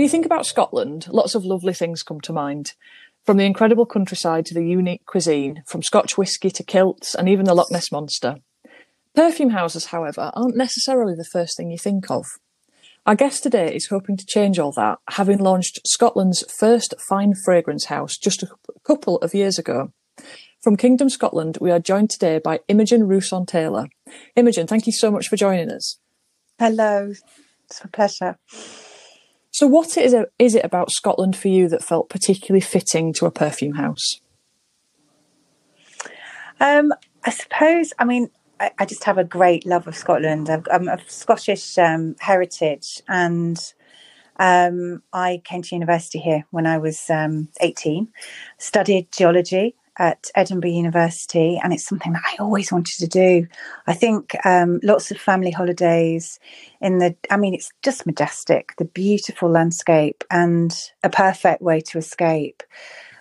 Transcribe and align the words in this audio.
When 0.00 0.06
you 0.06 0.08
think 0.08 0.24
about 0.24 0.46
Scotland, 0.46 1.08
lots 1.10 1.34
of 1.34 1.44
lovely 1.44 1.74
things 1.74 2.02
come 2.02 2.22
to 2.22 2.32
mind. 2.32 2.72
From 3.26 3.36
the 3.36 3.44
incredible 3.44 3.84
countryside 3.84 4.46
to 4.46 4.54
the 4.54 4.66
unique 4.66 5.04
cuisine, 5.04 5.62
from 5.66 5.82
Scotch 5.82 6.16
whisky 6.16 6.48
to 6.52 6.62
kilts 6.62 7.14
and 7.14 7.28
even 7.28 7.44
the 7.44 7.52
Loch 7.52 7.70
Ness 7.70 7.92
Monster. 7.92 8.36
Perfume 9.14 9.50
houses, 9.50 9.84
however, 9.84 10.30
aren't 10.32 10.56
necessarily 10.56 11.14
the 11.14 11.28
first 11.30 11.54
thing 11.54 11.70
you 11.70 11.76
think 11.76 12.10
of. 12.10 12.24
Our 13.04 13.14
guest 13.14 13.42
today 13.42 13.74
is 13.74 13.88
hoping 13.88 14.16
to 14.16 14.24
change 14.24 14.58
all 14.58 14.72
that, 14.72 15.00
having 15.10 15.36
launched 15.36 15.86
Scotland's 15.86 16.50
first 16.50 16.94
fine 16.98 17.34
fragrance 17.34 17.84
house 17.84 18.16
just 18.16 18.42
a 18.42 18.48
couple 18.84 19.18
of 19.18 19.34
years 19.34 19.58
ago. 19.58 19.92
From 20.62 20.78
Kingdom 20.78 21.10
Scotland, 21.10 21.58
we 21.60 21.70
are 21.70 21.78
joined 21.78 22.08
today 22.08 22.38
by 22.42 22.60
Imogen 22.68 23.02
Russon 23.02 23.46
Taylor. 23.46 23.88
Imogen, 24.34 24.66
thank 24.66 24.86
you 24.86 24.94
so 24.94 25.10
much 25.10 25.28
for 25.28 25.36
joining 25.36 25.70
us. 25.70 25.98
Hello, 26.58 27.12
it's 27.66 27.84
a 27.84 27.88
pleasure. 27.88 28.38
So, 29.60 29.66
what 29.66 29.98
is 29.98 30.14
it, 30.14 30.32
is 30.38 30.54
it 30.54 30.64
about 30.64 30.90
Scotland 30.90 31.36
for 31.36 31.48
you 31.48 31.68
that 31.68 31.84
felt 31.84 32.08
particularly 32.08 32.62
fitting 32.62 33.12
to 33.12 33.26
a 33.26 33.30
perfume 33.30 33.74
house? 33.74 34.22
Um, 36.58 36.94
I 37.26 37.30
suppose, 37.30 37.92
I 37.98 38.06
mean, 38.06 38.30
I, 38.58 38.70
I, 38.78 38.86
just 38.86 39.04
have 39.04 39.18
a 39.18 39.22
great 39.22 39.66
love 39.66 39.86
of 39.86 39.94
Scotland. 39.94 40.48
i 40.48 40.62
am 40.74 40.88
of 40.88 41.02
Scottish 41.10 41.76
um, 41.76 42.16
heritage, 42.20 43.02
and 43.06 43.58
um, 44.38 45.02
I 45.12 45.42
came 45.44 45.60
to 45.60 45.74
university 45.74 46.20
here 46.20 46.46
when 46.50 46.66
I 46.66 46.78
was 46.78 47.10
um, 47.10 47.50
18, 47.60 48.08
studied 48.56 49.12
geology 49.12 49.74
at 50.00 50.30
Edinburgh 50.34 50.70
University, 50.70 51.60
and 51.62 51.74
it's 51.74 51.86
something 51.86 52.14
that 52.14 52.22
I 52.24 52.36
always 52.42 52.72
wanted 52.72 52.96
to 53.00 53.06
do. 53.06 53.46
I 53.86 53.92
think 53.92 54.34
um, 54.46 54.80
lots 54.82 55.10
of 55.10 55.18
family 55.18 55.50
holidays 55.50 56.40
in 56.80 56.98
the, 56.98 57.14
I 57.30 57.36
mean, 57.36 57.52
it's 57.52 57.70
just 57.82 58.06
majestic, 58.06 58.72
the 58.78 58.86
beautiful 58.86 59.50
landscape, 59.50 60.24
and 60.30 60.74
a 61.04 61.10
perfect 61.10 61.60
way 61.60 61.82
to 61.82 61.98
escape. 61.98 62.62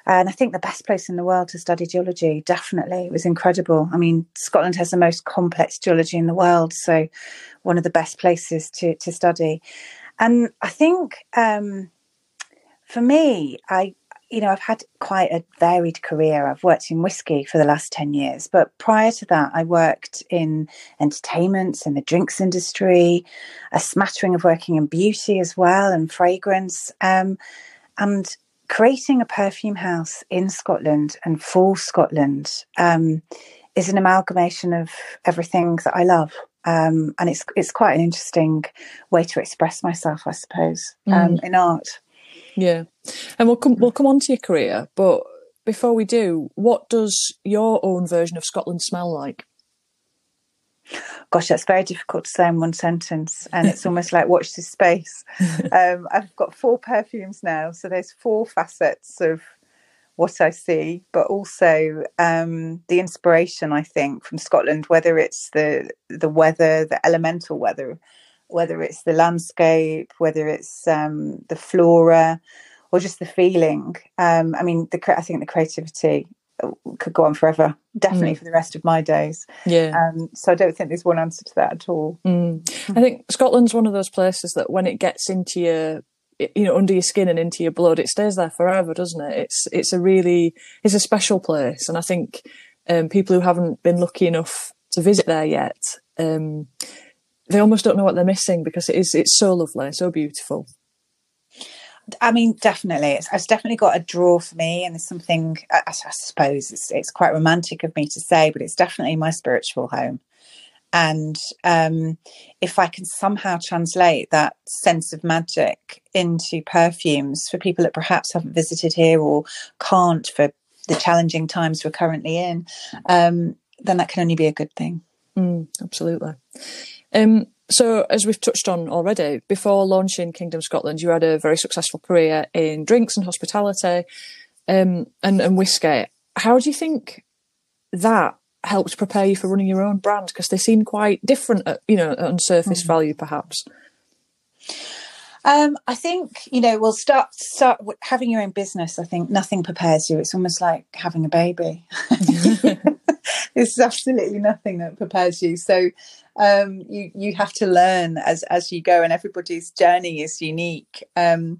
And 0.05 0.29
I 0.29 0.31
think 0.31 0.53
the 0.53 0.59
best 0.59 0.85
place 0.85 1.09
in 1.09 1.17
the 1.17 1.25
world 1.25 1.49
to 1.49 1.59
study 1.59 1.85
geology, 1.85 2.43
definitely. 2.45 3.07
It 3.07 3.11
was 3.11 3.25
incredible. 3.25 3.89
I 3.91 3.97
mean, 3.97 4.25
Scotland 4.37 4.77
has 4.77 4.91
the 4.91 4.97
most 4.97 5.25
complex 5.25 5.77
geology 5.79 6.17
in 6.17 6.27
the 6.27 6.33
world, 6.33 6.71
so 6.73 7.09
one 7.63 7.77
of 7.77 7.83
the 7.83 7.89
best 7.89 8.19
places 8.19 8.71
to, 8.75 8.95
to 8.95 9.11
study. 9.11 9.61
And 10.17 10.51
I 10.61 10.69
think 10.69 11.17
um, 11.35 11.91
for 12.85 13.01
me, 13.01 13.57
I 13.69 13.95
you 14.29 14.41
know, 14.41 14.49
I've 14.49 14.59
had 14.59 14.83
quite 14.99 15.31
a 15.31 15.43
varied 15.59 16.01
career. 16.01 16.47
I've 16.47 16.63
worked 16.63 16.91
in 16.91 17.01
whiskey 17.01 17.43
for 17.43 17.57
the 17.57 17.65
last 17.65 17.91
10 17.91 18.13
years, 18.13 18.47
but 18.47 18.77
prior 18.77 19.11
to 19.11 19.25
that, 19.25 19.51
I 19.53 19.63
worked 19.63 20.23
in 20.29 20.67
entertainment, 20.99 21.83
and 21.85 21.97
the 21.97 22.01
drinks 22.01 22.39
industry, 22.39 23.25
a 23.71 23.79
smattering 23.79 24.35
of 24.35 24.43
working 24.43 24.75
in 24.75 24.85
beauty 24.85 25.39
as 25.39 25.57
well 25.57 25.91
and 25.91 26.11
fragrance. 26.11 26.91
Um, 27.01 27.37
and 27.97 28.35
creating 28.69 29.19
a 29.19 29.25
perfume 29.25 29.75
house 29.75 30.23
in 30.29 30.49
Scotland 30.49 31.17
and 31.25 31.41
for 31.41 31.75
Scotland 31.75 32.63
um, 32.77 33.21
is 33.75 33.89
an 33.89 33.97
amalgamation 33.97 34.73
of 34.73 34.91
everything 35.25 35.77
that 35.83 35.95
I 35.95 36.03
love. 36.03 36.33
Um, 36.65 37.15
and 37.17 37.29
it's 37.29 37.43
it's 37.55 37.71
quite 37.71 37.95
an 37.95 38.01
interesting 38.01 38.63
way 39.11 39.23
to 39.23 39.39
express 39.39 39.81
myself, 39.81 40.23
I 40.25 40.31
suppose, 40.31 40.95
um, 41.07 41.37
mm. 41.37 41.43
in 41.43 41.55
art. 41.55 41.99
Yeah, 42.59 42.83
and 43.37 43.47
we'll 43.47 43.57
come 43.57 43.75
we'll 43.75 43.91
come 43.91 44.07
on 44.07 44.19
to 44.19 44.33
your 44.33 44.37
career, 44.37 44.89
but 44.95 45.21
before 45.65 45.93
we 45.93 46.03
do, 46.03 46.49
what 46.55 46.89
does 46.89 47.37
your 47.43 47.79
own 47.83 48.07
version 48.07 48.37
of 48.37 48.43
Scotland 48.43 48.81
smell 48.81 49.13
like? 49.13 49.45
Gosh, 51.31 51.49
that's 51.49 51.65
very 51.65 51.83
difficult 51.83 52.25
to 52.25 52.29
say 52.29 52.47
in 52.47 52.59
one 52.59 52.73
sentence, 52.73 53.47
and 53.53 53.67
it's 53.67 53.85
almost 53.85 54.11
like 54.11 54.27
watch 54.27 54.53
this 54.53 54.67
space. 54.67 55.23
Um, 55.71 56.07
I've 56.11 56.35
got 56.35 56.55
four 56.55 56.79
perfumes 56.79 57.41
now, 57.43 57.71
so 57.71 57.87
there's 57.87 58.11
four 58.11 58.45
facets 58.45 59.21
of 59.21 59.41
what 60.15 60.41
I 60.41 60.49
see, 60.49 61.03
but 61.13 61.27
also 61.27 62.03
um, 62.17 62.81
the 62.89 62.99
inspiration 62.99 63.71
I 63.71 63.83
think 63.83 64.25
from 64.25 64.37
Scotland, 64.37 64.87
whether 64.87 65.17
it's 65.17 65.49
the 65.51 65.91
the 66.09 66.27
weather, 66.27 66.85
the 66.85 66.99
elemental 67.05 67.57
weather, 67.59 67.99
whether 68.49 68.81
it's 68.81 69.03
the 69.03 69.13
landscape, 69.13 70.11
whether 70.17 70.47
it's 70.47 70.87
um, 70.87 71.39
the 71.47 71.55
flora, 71.55 72.41
or 72.91 72.99
just 72.99 73.19
the 73.19 73.25
feeling. 73.25 73.95
Um, 74.17 74.55
I 74.55 74.63
mean, 74.63 74.87
the 74.91 75.17
I 75.17 75.21
think 75.21 75.39
the 75.39 75.45
creativity 75.45 76.27
could 76.99 77.13
go 77.13 77.23
on 77.25 77.33
forever, 77.33 77.75
definitely 77.97 78.33
mm. 78.33 78.37
for 78.37 78.45
the 78.45 78.51
rest 78.51 78.75
of 78.75 78.83
my 78.83 79.01
days. 79.01 79.45
Yeah. 79.65 79.93
Um, 79.95 80.29
so 80.33 80.51
I 80.51 80.55
don't 80.55 80.75
think 80.75 80.89
there's 80.89 81.05
one 81.05 81.19
answer 81.19 81.43
to 81.45 81.55
that 81.55 81.73
at 81.73 81.89
all. 81.89 82.19
Mm. 82.25 82.69
I 82.89 83.01
think 83.01 83.31
Scotland's 83.31 83.73
one 83.73 83.87
of 83.87 83.93
those 83.93 84.09
places 84.09 84.53
that 84.55 84.69
when 84.69 84.85
it 84.85 84.99
gets 84.99 85.29
into 85.29 85.61
your 85.61 86.01
you 86.55 86.63
know 86.63 86.77
under 86.77 86.93
your 86.93 87.01
skin 87.01 87.27
and 87.27 87.37
into 87.37 87.63
your 87.63 87.71
blood 87.71 87.99
it 87.99 88.07
stays 88.07 88.37
there 88.37 88.49
forever 88.49 88.93
doesn't 88.93 89.19
it 89.29 89.37
it's 89.37 89.67
it's 89.73 89.91
a 89.91 89.99
really 89.99 90.53
it's 90.85 90.93
a 90.93 90.99
special 90.99 91.37
place 91.37 91.89
and 91.89 91.97
i 91.97 92.01
think 92.01 92.41
um, 92.87 93.09
people 93.09 93.35
who 93.35 93.41
haven't 93.41 93.83
been 93.83 93.99
lucky 93.99 94.25
enough 94.25 94.71
to 94.89 95.01
visit 95.01 95.25
there 95.25 95.43
yet 95.43 95.75
um, 96.17 96.67
they 97.49 97.59
almost 97.59 97.83
don't 97.83 97.97
know 97.97 98.03
what 98.03 98.15
they're 98.15 98.25
missing 98.25 98.63
because 98.63 98.89
it 98.89 98.95
is 98.95 99.13
it's 99.13 99.37
so 99.37 99.53
lovely 99.53 99.91
so 99.91 100.09
beautiful 100.11 100.67
I 102.21 102.31
mean, 102.31 102.55
definitely, 102.59 103.11
it's, 103.11 103.27
it's, 103.31 103.45
definitely 103.45 103.77
got 103.77 103.95
a 103.95 103.99
draw 103.99 104.39
for 104.39 104.55
me, 104.55 104.83
and 104.83 104.95
there's 104.95 105.07
something. 105.07 105.57
I, 105.71 105.81
I 105.87 105.91
suppose 105.91 106.71
it's, 106.71 106.91
it's, 106.91 107.11
quite 107.11 107.33
romantic 107.33 107.83
of 107.83 107.95
me 107.95 108.07
to 108.07 108.19
say, 108.19 108.49
but 108.49 108.61
it's 108.61 108.73
definitely 108.73 109.15
my 109.15 109.29
spiritual 109.29 109.87
home. 109.89 110.19
And 110.91 111.37
um, 111.63 112.17
if 112.61 112.79
I 112.79 112.87
can 112.87 113.05
somehow 113.05 113.59
translate 113.63 114.31
that 114.31 114.55
sense 114.67 115.13
of 115.13 115.23
magic 115.23 116.01
into 116.13 116.63
perfumes 116.65 117.47
for 117.49 117.59
people 117.59 117.83
that 117.83 117.93
perhaps 117.93 118.33
haven't 118.33 118.55
visited 118.55 118.93
here 118.93 119.21
or 119.21 119.43
can't 119.79 120.27
for 120.35 120.51
the 120.87 120.95
challenging 120.95 121.47
times 121.47 121.85
we're 121.85 121.91
currently 121.91 122.37
in, 122.37 122.65
um, 123.07 123.55
then 123.79 123.97
that 123.97 124.09
can 124.09 124.21
only 124.21 124.35
be 124.35 124.47
a 124.47 124.51
good 124.51 124.73
thing. 124.73 125.01
Mm, 125.37 125.67
absolutely. 125.81 126.33
Um, 127.13 127.47
so, 127.71 128.05
as 128.09 128.25
we've 128.25 128.39
touched 128.39 128.67
on 128.67 128.89
already, 128.89 129.41
before 129.47 129.85
launching 129.85 130.33
Kingdom 130.33 130.61
Scotland, 130.61 131.01
you 131.01 131.09
had 131.09 131.23
a 131.23 131.37
very 131.37 131.57
successful 131.57 131.99
career 131.99 132.45
in 132.53 132.83
drinks 132.83 133.15
and 133.15 133.25
hospitality 133.25 134.07
um, 134.67 135.07
and, 135.21 135.39
and 135.39 135.57
whiskey. 135.57 136.05
How 136.35 136.57
do 136.57 136.69
you 136.69 136.73
think 136.73 137.23
that 137.91 138.35
helped 138.63 138.97
prepare 138.97 139.25
you 139.25 139.35
for 139.35 139.47
running 139.47 139.67
your 139.67 139.83
own 139.83 139.97
brand? 139.97 140.27
Because 140.27 140.47
they 140.47 140.57
seem 140.57 140.83
quite 140.83 141.23
different, 141.25 141.63
at, 141.67 141.81
you 141.87 141.95
know, 141.95 142.15
on 142.17 142.39
surface 142.39 142.83
mm. 142.83 142.87
value, 142.87 143.13
perhaps. 143.13 143.65
Um, 145.45 145.77
I 145.87 145.95
think 145.95 146.49
you 146.51 146.59
know, 146.59 146.77
we'll 146.79 146.93
start 146.93 147.33
start 147.33 147.81
having 148.01 148.29
your 148.29 148.41
own 148.41 148.51
business. 148.51 148.99
I 148.99 149.05
think 149.05 149.29
nothing 149.29 149.63
prepares 149.63 150.09
you. 150.09 150.17
It's 150.17 150.33
almost 150.33 150.59
like 150.59 150.85
having 150.93 151.23
a 151.23 151.29
baby. 151.29 151.85
There's 153.55 153.79
absolutely 153.79 154.39
nothing 154.39 154.79
that 154.79 154.97
prepares 154.97 155.41
you. 155.41 155.57
So 155.57 155.89
um, 156.39 156.83
you 156.89 157.11
you 157.13 157.35
have 157.35 157.53
to 157.53 157.67
learn 157.67 158.17
as 158.17 158.43
as 158.43 158.71
you 158.71 158.81
go, 158.81 159.03
and 159.03 159.11
everybody's 159.11 159.71
journey 159.71 160.21
is 160.21 160.41
unique. 160.41 161.03
Um, 161.15 161.59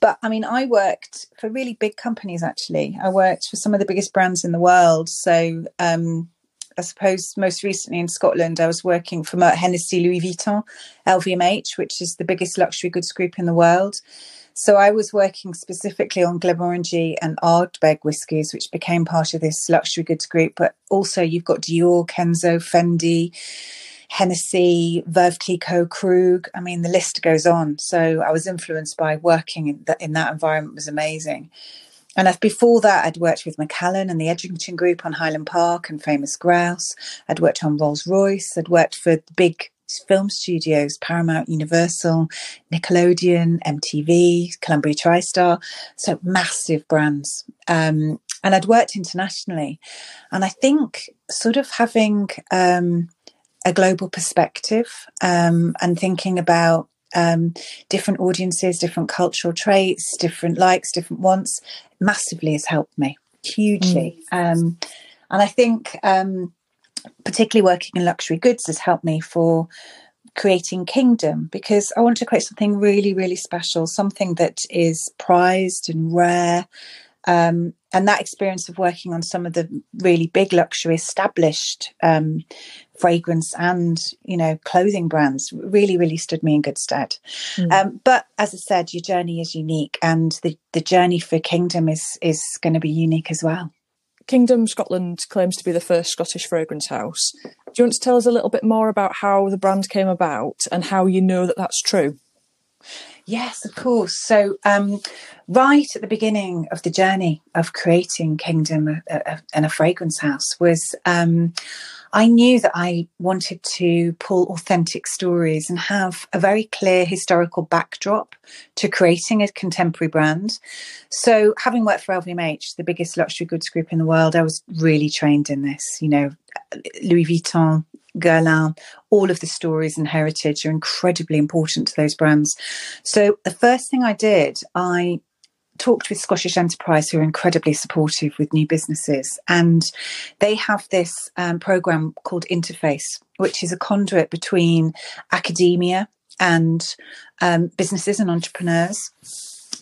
but 0.00 0.18
I 0.22 0.28
mean, 0.28 0.44
I 0.44 0.66
worked 0.66 1.26
for 1.38 1.50
really 1.50 1.74
big 1.74 1.96
companies. 1.96 2.42
Actually, 2.42 2.98
I 3.02 3.10
worked 3.10 3.48
for 3.48 3.56
some 3.56 3.74
of 3.74 3.80
the 3.80 3.86
biggest 3.86 4.12
brands 4.12 4.44
in 4.44 4.52
the 4.52 4.60
world. 4.60 5.08
So 5.08 5.64
um, 5.78 6.28
I 6.78 6.82
suppose 6.82 7.34
most 7.36 7.62
recently 7.62 8.00
in 8.00 8.08
Scotland, 8.08 8.60
I 8.60 8.66
was 8.66 8.84
working 8.84 9.22
for 9.22 9.38
Hennessy, 9.44 10.00
Louis 10.00 10.20
Vuitton, 10.20 10.62
LVMH, 11.06 11.76
which 11.76 12.00
is 12.00 12.16
the 12.16 12.24
biggest 12.24 12.56
luxury 12.56 12.90
goods 12.90 13.12
group 13.12 13.38
in 13.38 13.46
the 13.46 13.54
world. 13.54 14.00
So 14.54 14.76
I 14.76 14.90
was 14.90 15.12
working 15.12 15.54
specifically 15.54 16.22
on 16.22 16.40
Glenmorangie 16.40 17.16
and 17.22 17.38
Ardbeg 17.42 18.00
whiskies, 18.02 18.52
which 18.52 18.70
became 18.70 19.04
part 19.04 19.34
of 19.34 19.40
this 19.40 19.68
luxury 19.68 20.04
goods 20.04 20.26
group. 20.26 20.54
But 20.56 20.74
also 20.90 21.22
you've 21.22 21.44
got 21.44 21.62
Dior, 21.62 22.06
Kenzo, 22.06 22.56
Fendi, 22.56 23.34
Hennessy, 24.08 25.02
Veuve 25.08 25.38
Clicquot, 25.38 25.88
Krug. 25.88 26.48
I 26.54 26.60
mean, 26.60 26.82
the 26.82 26.88
list 26.88 27.22
goes 27.22 27.46
on. 27.46 27.78
So 27.78 28.22
I 28.26 28.32
was 28.32 28.46
influenced 28.46 28.96
by 28.96 29.16
working 29.16 29.68
in 29.68 29.84
that, 29.86 30.00
in 30.00 30.12
that 30.12 30.32
environment 30.32 30.74
was 30.74 30.88
amazing. 30.88 31.50
And 32.16 32.28
before 32.40 32.80
that, 32.80 33.06
I'd 33.06 33.18
worked 33.18 33.46
with 33.46 33.56
Macallan 33.56 34.10
and 34.10 34.20
the 34.20 34.28
Edrington 34.28 34.74
Group 34.74 35.06
on 35.06 35.12
Highland 35.12 35.46
Park 35.46 35.88
and 35.88 36.02
Famous 36.02 36.36
Grouse. 36.36 36.96
I'd 37.28 37.38
worked 37.38 37.62
on 37.62 37.76
Rolls 37.76 38.04
Royce. 38.04 38.58
I'd 38.58 38.68
worked 38.68 38.96
for 38.96 39.16
the 39.16 39.32
big 39.36 39.70
film 40.08 40.30
studios, 40.30 40.98
Paramount, 40.98 41.48
Universal, 41.48 42.28
Nickelodeon, 42.72 43.58
MTV, 43.66 44.60
Columbia 44.60 44.94
TriStar. 44.94 45.62
So 45.96 46.18
massive 46.22 46.86
brands. 46.88 47.44
Um, 47.68 48.20
and 48.42 48.54
I'd 48.54 48.66
worked 48.66 48.96
internationally. 48.96 49.78
And 50.32 50.44
I 50.44 50.48
think 50.48 51.10
sort 51.30 51.56
of 51.56 51.70
having 51.70 52.28
um, 52.50 53.08
a 53.66 53.72
global 53.72 54.08
perspective 54.08 55.06
um, 55.22 55.74
and 55.80 55.98
thinking 55.98 56.38
about 56.38 56.88
um, 57.14 57.54
different 57.88 58.20
audiences, 58.20 58.78
different 58.78 59.08
cultural 59.08 59.52
traits, 59.52 60.16
different 60.18 60.58
likes, 60.58 60.92
different 60.92 61.20
wants, 61.20 61.60
massively 62.00 62.52
has 62.52 62.66
helped 62.66 62.96
me 62.96 63.16
hugely. 63.42 64.22
Mm. 64.32 64.52
Um, 64.52 64.78
and 65.30 65.42
I 65.42 65.46
think, 65.46 65.98
um, 66.02 66.52
particularly 67.24 67.64
working 67.64 67.92
in 67.96 68.04
luxury 68.04 68.38
goods, 68.38 68.66
has 68.66 68.78
helped 68.78 69.04
me 69.04 69.20
for 69.20 69.68
creating 70.36 70.86
Kingdom 70.86 71.48
because 71.50 71.92
I 71.96 72.00
want 72.00 72.16
to 72.18 72.26
create 72.26 72.44
something 72.44 72.76
really, 72.76 73.14
really 73.14 73.36
special, 73.36 73.86
something 73.86 74.34
that 74.34 74.60
is 74.70 75.12
prized 75.18 75.88
and 75.88 76.14
rare. 76.14 76.66
Um, 77.26 77.74
and 77.92 78.08
that 78.08 78.20
experience 78.20 78.68
of 78.68 78.78
working 78.78 79.12
on 79.12 79.22
some 79.22 79.44
of 79.44 79.52
the 79.52 79.68
really 79.98 80.28
big 80.28 80.52
luxury 80.52 80.94
established 80.94 81.92
um, 82.02 82.44
fragrance 82.98 83.54
and 83.58 84.12
you 84.24 84.36
know 84.36 84.58
clothing 84.64 85.06
brands 85.06 85.52
really 85.52 85.98
really 85.98 86.16
stood 86.16 86.42
me 86.42 86.54
in 86.54 86.62
good 86.62 86.78
stead 86.78 87.16
mm. 87.56 87.70
um, 87.72 88.00
but 88.04 88.26
as 88.38 88.54
i 88.54 88.56
said 88.56 88.92
your 88.92 89.00
journey 89.00 89.40
is 89.40 89.54
unique 89.54 89.98
and 90.02 90.38
the, 90.42 90.56
the 90.72 90.80
journey 90.80 91.18
for 91.18 91.38
kingdom 91.38 91.88
is 91.88 92.18
is 92.22 92.42
going 92.62 92.74
to 92.74 92.80
be 92.80 92.90
unique 92.90 93.30
as 93.30 93.42
well 93.42 93.70
Kingdom 94.30 94.68
Scotland 94.68 95.18
claims 95.28 95.56
to 95.56 95.64
be 95.64 95.72
the 95.72 95.80
first 95.80 96.12
Scottish 96.12 96.46
fragrance 96.46 96.86
house. 96.86 97.32
Do 97.42 97.50
you 97.78 97.84
want 97.86 97.94
to 97.94 97.98
tell 97.98 98.16
us 98.16 98.26
a 98.26 98.30
little 98.30 98.48
bit 98.48 98.62
more 98.62 98.88
about 98.88 99.16
how 99.16 99.48
the 99.48 99.58
brand 99.58 99.88
came 99.88 100.06
about 100.06 100.60
and 100.70 100.84
how 100.84 101.06
you 101.06 101.20
know 101.20 101.46
that 101.46 101.56
that's 101.56 101.82
true? 101.82 102.16
Yes, 103.26 103.64
of 103.64 103.74
course. 103.74 104.16
So, 104.24 104.54
um, 104.64 105.00
right 105.48 105.88
at 105.96 106.00
the 106.00 106.06
beginning 106.06 106.68
of 106.70 106.82
the 106.82 106.90
journey 106.90 107.42
of 107.56 107.72
creating 107.72 108.36
Kingdom 108.36 109.02
and 109.08 109.66
a 109.66 109.68
fragrance 109.68 110.20
house 110.20 110.60
was 110.60 110.94
um, 111.04 111.52
I 112.12 112.26
knew 112.26 112.60
that 112.60 112.72
I 112.74 113.06
wanted 113.18 113.62
to 113.76 114.12
pull 114.14 114.44
authentic 114.52 115.06
stories 115.06 115.70
and 115.70 115.78
have 115.78 116.26
a 116.32 116.40
very 116.40 116.64
clear 116.64 117.04
historical 117.04 117.62
backdrop 117.62 118.34
to 118.76 118.88
creating 118.88 119.42
a 119.42 119.48
contemporary 119.48 120.08
brand. 120.08 120.58
So, 121.10 121.54
having 121.58 121.84
worked 121.84 122.04
for 122.04 122.14
LVMH, 122.14 122.76
the 122.76 122.84
biggest 122.84 123.16
luxury 123.16 123.46
goods 123.46 123.68
group 123.68 123.92
in 123.92 123.98
the 123.98 124.04
world, 124.04 124.34
I 124.34 124.42
was 124.42 124.62
really 124.76 125.08
trained 125.08 125.50
in 125.50 125.62
this. 125.62 125.98
You 126.00 126.08
know, 126.08 126.30
Louis 127.02 127.24
Vuitton, 127.24 127.84
Guerlain, 128.18 128.76
all 129.10 129.30
of 129.30 129.40
the 129.40 129.46
stories 129.46 129.96
and 129.96 130.08
heritage 130.08 130.66
are 130.66 130.70
incredibly 130.70 131.38
important 131.38 131.88
to 131.88 131.96
those 131.96 132.14
brands. 132.14 132.56
So, 133.04 133.38
the 133.44 133.52
first 133.52 133.90
thing 133.90 134.02
I 134.02 134.14
did, 134.14 134.58
I 134.74 135.20
talked 135.80 136.10
with 136.10 136.20
Scottish 136.20 136.56
Enterprise, 136.56 137.08
who 137.08 137.18
are 137.18 137.22
incredibly 137.22 137.72
supportive 137.72 138.38
with 138.38 138.52
new 138.52 138.66
businesses, 138.66 139.38
and 139.48 139.82
they 140.38 140.54
have 140.54 140.86
this 140.90 141.30
um, 141.36 141.58
program 141.58 142.14
called 142.22 142.44
Interface, 142.50 143.20
which 143.38 143.64
is 143.64 143.72
a 143.72 143.78
conduit 143.78 144.30
between 144.30 144.92
academia 145.32 146.08
and 146.38 146.94
um, 147.40 147.70
businesses 147.76 148.20
and 148.20 148.30
entrepreneurs. 148.30 149.10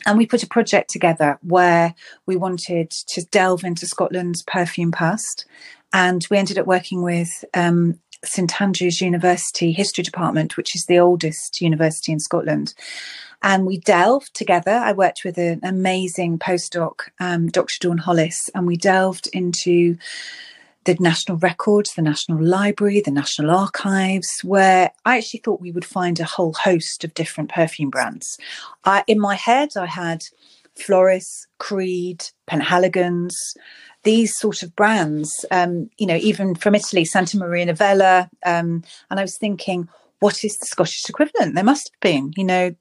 And 0.07 0.17
we 0.17 0.27
put 0.27 0.43
a 0.43 0.49
project 0.49 0.91
together 0.91 1.39
where 1.43 1.95
we 2.25 2.37
wanted 2.37 2.91
to 3.09 3.25
delve 3.27 3.65
into 3.65 3.87
Scotland's 3.87 4.43
perfume 4.45 4.93
past. 4.93 5.45
And 5.93 6.25
we 6.31 6.39
ended 6.39 6.59
up 6.59 6.67
working 6.67 7.03
with 7.03 7.45
um, 7.55 7.99
St 8.25 8.61
Andrews 8.61 9.01
University 9.01 9.73
History 9.73 10.03
Department, 10.03 10.57
which 10.57 10.75
is 10.75 10.85
the 10.87 10.99
oldest 10.99 11.61
university 11.61 12.13
in 12.13 12.21
Scotland. 12.21 12.75
And 13.43 13.67
we 13.67 13.79
delved 13.79 14.35
together. 14.35 14.73
I 14.73 14.93
worked 14.93 15.23
with 15.25 15.39
an 15.39 15.61
amazing 15.63 16.39
postdoc, 16.39 17.09
um, 17.21 17.49
Dr. 17.49 17.75
Dawn 17.81 17.99
Hollis, 17.99 18.51
and 18.55 18.67
we 18.67 18.77
delved 18.77 19.29
into 19.33 19.97
the 20.85 20.97
National 20.99 21.37
Records, 21.37 21.95
the 21.95 22.03
National 22.03 22.43
Library, 22.43 23.01
the 23.01 23.11
National 23.11 23.51
Archives, 23.51 24.41
where 24.43 24.91
I 25.05 25.19
actually 25.19 25.41
thought 25.41 25.61
we 25.61 25.71
would 25.71 25.85
find 25.85 26.19
a 26.19 26.25
whole 26.25 26.55
host 26.55 27.05
of 27.05 27.15
different 27.15 27.51
perfume 27.51 27.91
brands. 27.91 28.39
I, 28.85 29.05
in 29.07 29.21
my 29.21 29.35
head, 29.35 29.71
I 29.77 29.87
had 29.87 30.23
Floris, 30.75 31.47
Creed, 31.59 32.25
Penhaligon's, 32.49 33.55
these 34.09 34.39
sort 34.39 34.63
of 34.63 34.75
brands, 34.75 35.45
um, 35.51 35.91
you 35.99 36.07
know, 36.07 36.17
even 36.17 36.55
from 36.55 36.75
Italy, 36.75 37.05
Santa 37.05 37.37
Maria 37.37 37.67
Novella. 37.67 38.31
Um, 38.43 38.83
and 39.11 39.21
I 39.21 39.23
was 39.23 39.37
thinking, 39.37 39.87
what 40.21 40.43
is 40.45 40.59
the 40.59 40.67
Scottish 40.67 41.09
equivalent? 41.09 41.55
There 41.55 41.65
must 41.65 41.91
have 41.93 42.01
been. 42.01 42.33
You 42.37 42.45
know, 42.45 42.75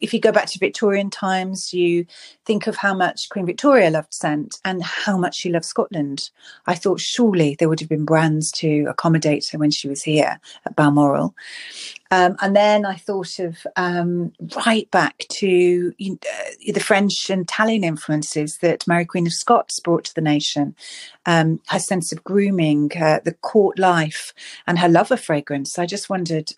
if 0.00 0.12
you 0.12 0.20
go 0.20 0.32
back 0.32 0.46
to 0.46 0.58
Victorian 0.58 1.08
times, 1.08 1.72
you 1.72 2.04
think 2.44 2.66
of 2.66 2.76
how 2.76 2.94
much 2.94 3.28
Queen 3.28 3.46
Victoria 3.46 3.90
loved 3.90 4.12
scent 4.12 4.56
and 4.64 4.82
how 4.82 5.16
much 5.16 5.36
she 5.36 5.50
loved 5.50 5.64
Scotland. 5.64 6.30
I 6.66 6.74
thought 6.74 7.00
surely 7.00 7.54
there 7.58 7.68
would 7.68 7.80
have 7.80 7.88
been 7.88 8.04
brands 8.04 8.50
to 8.52 8.86
accommodate 8.88 9.48
her 9.52 9.58
when 9.58 9.70
she 9.70 9.88
was 9.88 10.02
here 10.02 10.40
at 10.66 10.74
Balmoral. 10.74 11.34
Um, 12.10 12.36
and 12.40 12.56
then 12.56 12.84
I 12.84 12.96
thought 12.96 13.38
of 13.38 13.58
um, 13.76 14.32
right 14.66 14.90
back 14.90 15.26
to 15.30 15.92
uh, 16.00 16.72
the 16.72 16.80
French 16.80 17.30
and 17.30 17.42
Italian 17.42 17.84
influences 17.84 18.58
that 18.58 18.86
Mary 18.88 19.04
Queen 19.04 19.28
of 19.28 19.32
Scots 19.32 19.78
brought 19.78 20.04
to 20.06 20.14
the 20.14 20.20
nation. 20.20 20.74
Um, 21.24 21.60
her 21.68 21.78
sense 21.78 22.10
of 22.10 22.24
grooming, 22.24 22.90
uh, 23.00 23.20
the 23.24 23.34
court 23.34 23.78
life, 23.78 24.34
and 24.66 24.80
her 24.80 24.88
love 24.88 25.12
of 25.12 25.20
fragrance. 25.20 25.78
I 25.78 25.86
just 25.86 26.10
wondered 26.10 26.52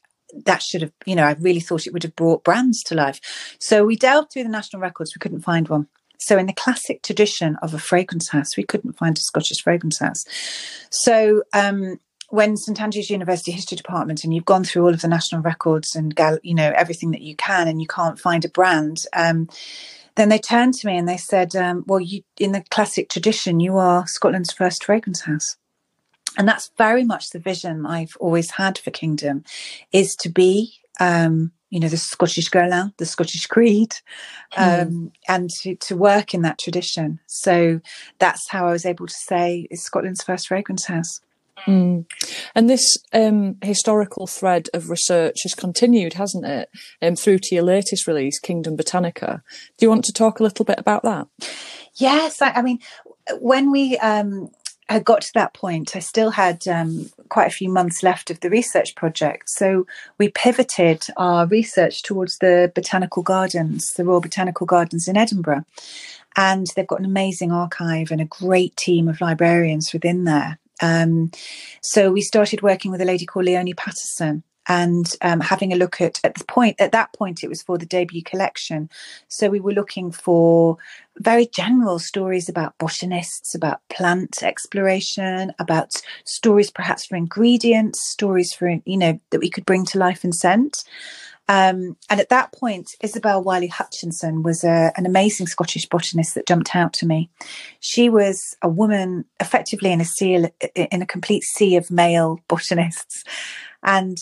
that 0.44 0.62
should 0.62 0.82
have, 0.82 0.92
you 1.06 1.14
know, 1.14 1.24
I 1.24 1.36
really 1.38 1.60
thought 1.60 1.86
it 1.86 1.92
would 1.92 2.02
have 2.02 2.16
brought 2.16 2.44
brands 2.44 2.82
to 2.84 2.94
life. 2.94 3.20
So 3.58 3.84
we 3.84 3.96
delved 3.96 4.32
through 4.32 4.44
the 4.44 4.48
national 4.48 4.82
records, 4.82 5.14
we 5.14 5.20
couldn't 5.20 5.40
find 5.42 5.68
one. 5.68 5.88
So, 6.18 6.38
in 6.38 6.46
the 6.46 6.52
classic 6.52 7.02
tradition 7.02 7.56
of 7.62 7.74
a 7.74 7.80
fragrance 7.80 8.28
house, 8.28 8.56
we 8.56 8.62
couldn't 8.62 8.96
find 8.96 9.18
a 9.18 9.20
Scottish 9.20 9.60
fragrance 9.60 9.98
house. 9.98 10.24
So, 10.90 11.42
um, 11.52 11.98
when 12.28 12.56
St 12.56 12.80
Andrews 12.80 13.10
University 13.10 13.50
History 13.50 13.76
Department 13.76 14.22
and 14.22 14.32
you've 14.32 14.44
gone 14.44 14.62
through 14.62 14.84
all 14.84 14.94
of 14.94 15.02
the 15.02 15.08
national 15.08 15.42
records 15.42 15.96
and 15.96 16.18
you 16.42 16.54
know 16.54 16.72
everything 16.76 17.10
that 17.10 17.22
you 17.22 17.34
can, 17.34 17.66
and 17.66 17.80
you 17.80 17.88
can't 17.88 18.20
find 18.20 18.44
a 18.44 18.48
brand, 18.48 18.98
um, 19.12 19.48
then 20.14 20.28
they 20.28 20.38
turned 20.38 20.74
to 20.74 20.86
me 20.86 20.96
and 20.96 21.08
they 21.08 21.16
said, 21.16 21.56
um, 21.56 21.82
"Well, 21.88 22.00
you, 22.00 22.22
in 22.38 22.52
the 22.52 22.64
classic 22.70 23.08
tradition, 23.08 23.58
you 23.58 23.76
are 23.76 24.06
Scotland's 24.06 24.52
first 24.52 24.84
fragrance 24.84 25.22
house." 25.22 25.56
And 26.36 26.48
that's 26.48 26.70
very 26.78 27.04
much 27.04 27.30
the 27.30 27.38
vision 27.38 27.86
I've 27.86 28.16
always 28.20 28.52
had 28.52 28.78
for 28.78 28.90
Kingdom, 28.90 29.44
is 29.92 30.14
to 30.16 30.28
be, 30.28 30.74
um, 31.00 31.52
you 31.70 31.80
know, 31.80 31.88
the 31.88 31.96
Scottish 31.96 32.50
Guerlain, 32.50 32.92
the 32.98 33.06
Scottish 33.06 33.46
Creed, 33.46 33.94
hmm. 34.52 34.62
um, 34.62 34.88
mm. 34.88 35.10
and 35.28 35.50
to, 35.60 35.74
to 35.76 35.96
work 35.96 36.34
in 36.34 36.42
that 36.42 36.58
tradition. 36.58 37.18
So 37.26 37.80
that's 38.18 38.48
how 38.50 38.68
I 38.68 38.72
was 38.72 38.84
able 38.84 39.06
to 39.06 39.14
say 39.14 39.66
it's 39.70 39.82
Scotland's 39.82 40.22
first 40.22 40.48
fragrance 40.48 40.84
house. 40.86 41.20
Mm. 41.66 42.06
And 42.54 42.68
this 42.68 42.98
um, 43.12 43.56
historical 43.62 44.26
thread 44.26 44.68
of 44.74 44.90
research 44.90 45.42
has 45.44 45.54
continued, 45.54 46.14
hasn't 46.14 46.44
it, 46.44 46.68
um, 47.00 47.14
through 47.14 47.38
to 47.38 47.54
your 47.54 47.64
latest 47.64 48.06
release, 48.06 48.38
Kingdom 48.38 48.76
Botanica. 48.76 49.42
Do 49.76 49.86
you 49.86 49.88
want 49.88 50.04
to 50.06 50.12
talk 50.12 50.40
a 50.40 50.42
little 50.42 50.64
bit 50.64 50.78
about 50.78 51.02
that? 51.04 51.28
Yes, 51.94 52.42
I, 52.42 52.50
I 52.50 52.62
mean, 52.62 52.80
when 53.38 53.70
we 53.70 53.96
um, 53.98 54.50
I 54.88 54.98
got 54.98 55.22
to 55.22 55.32
that 55.34 55.54
point, 55.54 55.96
I 55.96 56.00
still 56.00 56.30
had 56.30 56.66
um, 56.68 57.10
quite 57.28 57.46
a 57.46 57.54
few 57.54 57.70
months 57.70 58.02
left 58.02 58.30
of 58.30 58.40
the 58.40 58.50
research 58.50 58.94
project. 58.94 59.48
So 59.48 59.86
we 60.18 60.28
pivoted 60.28 61.06
our 61.16 61.46
research 61.46 62.02
towards 62.02 62.38
the 62.38 62.70
botanical 62.74 63.22
gardens, 63.22 63.92
the 63.94 64.04
Royal 64.04 64.20
Botanical 64.20 64.66
Gardens 64.66 65.08
in 65.08 65.16
Edinburgh. 65.16 65.64
And 66.36 66.66
they've 66.74 66.86
got 66.86 66.98
an 66.98 67.04
amazing 67.04 67.52
archive 67.52 68.10
and 68.10 68.20
a 68.20 68.26
great 68.26 68.76
team 68.76 69.08
of 69.08 69.20
librarians 69.20 69.92
within 69.92 70.24
there. 70.24 70.58
Um, 70.80 71.30
so 71.80 72.10
we 72.10 72.20
started 72.20 72.62
working 72.62 72.90
with 72.90 73.00
a 73.00 73.06
lady 73.06 73.24
called 73.24 73.46
Leonie 73.46 73.74
Paterson, 73.74 74.42
and 74.68 75.14
um, 75.22 75.40
having 75.40 75.72
a 75.72 75.76
look 75.76 76.00
at 76.00 76.20
at 76.24 76.34
the 76.34 76.44
point 76.44 76.76
at 76.80 76.92
that 76.92 77.12
point 77.12 77.42
it 77.42 77.48
was 77.48 77.62
for 77.62 77.78
the 77.78 77.86
debut 77.86 78.22
collection 78.22 78.88
so 79.28 79.48
we 79.48 79.60
were 79.60 79.72
looking 79.72 80.10
for 80.10 80.76
very 81.18 81.46
general 81.46 81.98
stories 81.98 82.48
about 82.48 82.76
botanists 82.78 83.54
about 83.54 83.80
plant 83.88 84.42
exploration 84.42 85.52
about 85.58 85.90
stories 86.24 86.70
perhaps 86.70 87.06
for 87.06 87.16
ingredients 87.16 88.00
stories 88.10 88.52
for 88.52 88.68
you 88.84 88.96
know 88.96 89.18
that 89.30 89.40
we 89.40 89.50
could 89.50 89.66
bring 89.66 89.84
to 89.84 89.98
life 89.98 90.24
and 90.24 90.34
scent 90.34 90.84
um, 91.48 91.96
and 92.08 92.20
at 92.20 92.28
that 92.28 92.52
point, 92.52 92.92
Isobel 93.02 93.42
Wylie 93.44 93.66
Hutchinson 93.66 94.42
was 94.42 94.62
a, 94.64 94.92
an 94.96 95.06
amazing 95.06 95.48
Scottish 95.48 95.86
botanist 95.86 96.34
that 96.34 96.46
jumped 96.46 96.74
out 96.74 96.92
to 96.94 97.06
me. 97.06 97.30
She 97.80 98.08
was 98.08 98.56
a 98.62 98.68
woman 98.68 99.24
effectively 99.40 99.92
in 99.92 100.00
a 100.00 100.04
sea, 100.04 100.46
in 100.74 101.02
a 101.02 101.06
complete 101.06 101.42
sea 101.42 101.76
of 101.76 101.90
male 101.90 102.38
botanists. 102.48 103.24
And 103.82 104.16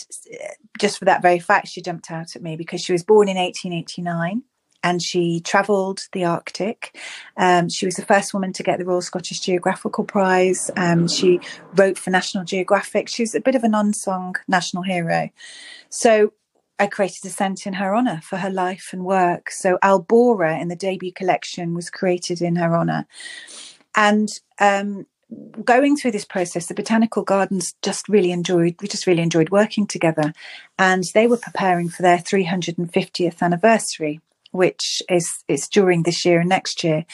just 0.79 0.99
for 0.99 1.05
that 1.05 1.23
very 1.23 1.39
fact, 1.39 1.69
she 1.69 1.83
jumped 1.83 2.11
out 2.11 2.37
at 2.37 2.43
me 2.43 2.57
because 2.57 2.81
she 2.81 2.93
was 2.93 3.05
born 3.05 3.29
in 3.29 3.37
1889 3.37 4.43
and 4.83 5.03
she 5.03 5.41
travelled 5.41 6.09
the 6.13 6.25
Arctic. 6.25 6.97
Um, 7.37 7.69
she 7.69 7.87
was 7.87 7.97
the 7.97 8.05
first 8.05 8.33
woman 8.33 8.53
to 8.55 8.63
get 8.63 8.79
the 8.79 8.85
Royal 8.85 9.03
Scottish 9.03 9.41
Geographical 9.41 10.05
Prize. 10.05 10.71
Um, 10.77 11.07
she 11.07 11.41
wrote 11.75 11.99
for 11.99 12.11
National 12.11 12.45
Geographic. 12.45 13.09
She's 13.09 13.35
a 13.35 13.41
bit 13.41 13.55
of 13.55 13.65
an 13.65 13.75
unsung 13.75 14.37
national 14.49 14.83
hero. 14.83 15.31
So 15.91 16.33
I 16.79 16.87
created 16.87 17.25
a 17.27 17.29
scent 17.29 17.67
in 17.67 17.75
her 17.75 17.95
honour 17.95 18.21
for 18.23 18.39
her 18.39 18.51
life 18.51 18.89
and 18.93 19.05
work. 19.05 19.51
So 19.51 19.79
Albora 19.83 20.59
in 20.59 20.69
the 20.69 20.77
debut 20.77 21.13
collection 21.13 21.75
was 21.75 21.91
created 21.91 22.41
in 22.41 22.57
her 22.57 22.75
honour. 22.75 23.07
And 23.95 24.31
um, 24.59 25.07
going 25.65 25.97
through 25.97 26.13
this 26.13 26.25
process, 26.25 26.67
the 26.67 26.75
botanical 26.75 27.23
gardens 27.23 27.75
just 27.83 28.09
really 28.09 28.33
enjoyed, 28.33 28.77
we 28.81 28.89
just 28.89 29.07
really 29.07 29.23
enjoyed 29.23 29.51
working 29.51 29.87
together. 29.87 30.33
And 30.79 31.05
they 31.15 31.27
were 31.27 31.37
preparing 31.37 31.89
for 31.89 32.03
their 32.03 32.19
350th 32.19 33.43
anniversary, 33.43 34.21
which 34.51 35.03
is, 35.09 35.45
is 35.49 35.69
during 35.69 36.03
this 36.03 36.25
year 36.25 36.41
and 36.41 36.49
next 36.49 36.83
year. 36.83 37.05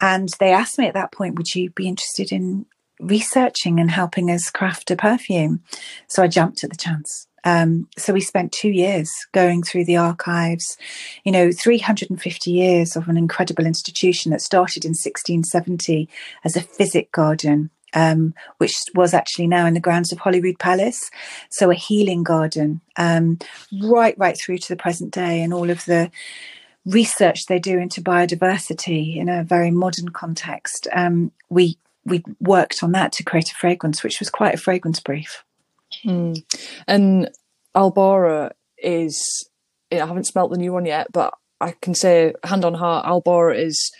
And 0.00 0.28
they 0.40 0.52
asked 0.52 0.78
me 0.78 0.86
at 0.86 0.94
that 0.94 1.12
point, 1.12 1.36
would 1.36 1.54
you 1.54 1.70
be 1.70 1.88
interested 1.88 2.32
in 2.32 2.66
researching 3.00 3.78
and 3.78 3.90
helping 3.90 4.30
us 4.30 4.50
craft 4.50 4.90
a 4.90 4.96
perfume? 4.96 5.62
So 6.08 6.22
I 6.22 6.28
jumped 6.28 6.64
at 6.64 6.70
the 6.70 6.76
chance 6.76 7.28
Um, 7.44 7.88
so 7.96 8.12
we 8.12 8.20
spent 8.20 8.52
two 8.52 8.70
years 8.70 9.10
going 9.32 9.62
through 9.62 9.84
the 9.84 9.96
archives, 9.96 10.76
you 11.24 11.32
know, 11.32 11.50
350 11.52 12.50
years 12.50 12.96
of 12.96 13.08
an 13.08 13.16
incredible 13.16 13.66
institution 13.66 14.30
that 14.30 14.40
started 14.40 14.84
in 14.84 14.90
1670 14.90 16.08
as 16.44 16.56
a 16.56 16.60
physic 16.60 17.12
garden. 17.12 17.70
Um, 17.94 18.32
which 18.56 18.74
was 18.94 19.12
actually 19.12 19.46
now 19.48 19.66
in 19.66 19.74
the 19.74 19.78
grounds 19.78 20.12
of 20.12 20.18
Holyrood 20.18 20.58
Palace. 20.58 21.10
So 21.50 21.70
a 21.70 21.74
healing 21.74 22.22
garden, 22.22 22.80
um, 22.96 23.38
right, 23.82 24.16
right 24.16 24.34
through 24.34 24.56
to 24.58 24.68
the 24.68 24.80
present 24.80 25.12
day, 25.12 25.42
and 25.42 25.52
all 25.52 25.68
of 25.68 25.84
the 25.84 26.10
research 26.86 27.44
they 27.46 27.58
do 27.58 27.78
into 27.78 28.00
biodiversity 28.00 29.16
in 29.16 29.28
a 29.28 29.44
very 29.44 29.70
modern 29.70 30.08
context. 30.08 30.88
Um, 30.94 31.32
we 31.50 31.76
we 32.06 32.24
worked 32.40 32.82
on 32.82 32.92
that 32.92 33.12
to 33.12 33.24
create 33.24 33.50
a 33.50 33.54
fragrance, 33.54 34.02
which 34.02 34.20
was 34.20 34.30
quite 34.30 34.54
a 34.54 34.58
fragrance 34.58 34.98
brief. 34.98 35.44
Mm. 36.04 36.42
And 36.86 37.30
Albora 37.74 38.50
is, 38.78 39.48
I 39.90 39.96
haven't 39.96 40.26
smelt 40.26 40.50
the 40.50 40.58
new 40.58 40.72
one 40.72 40.84
yet, 40.84 41.08
but 41.12 41.34
I 41.60 41.74
can 41.80 41.94
say, 41.94 42.32
hand 42.44 42.64
on 42.64 42.74
heart, 42.74 43.06
Albora 43.06 43.56
is 43.56 43.90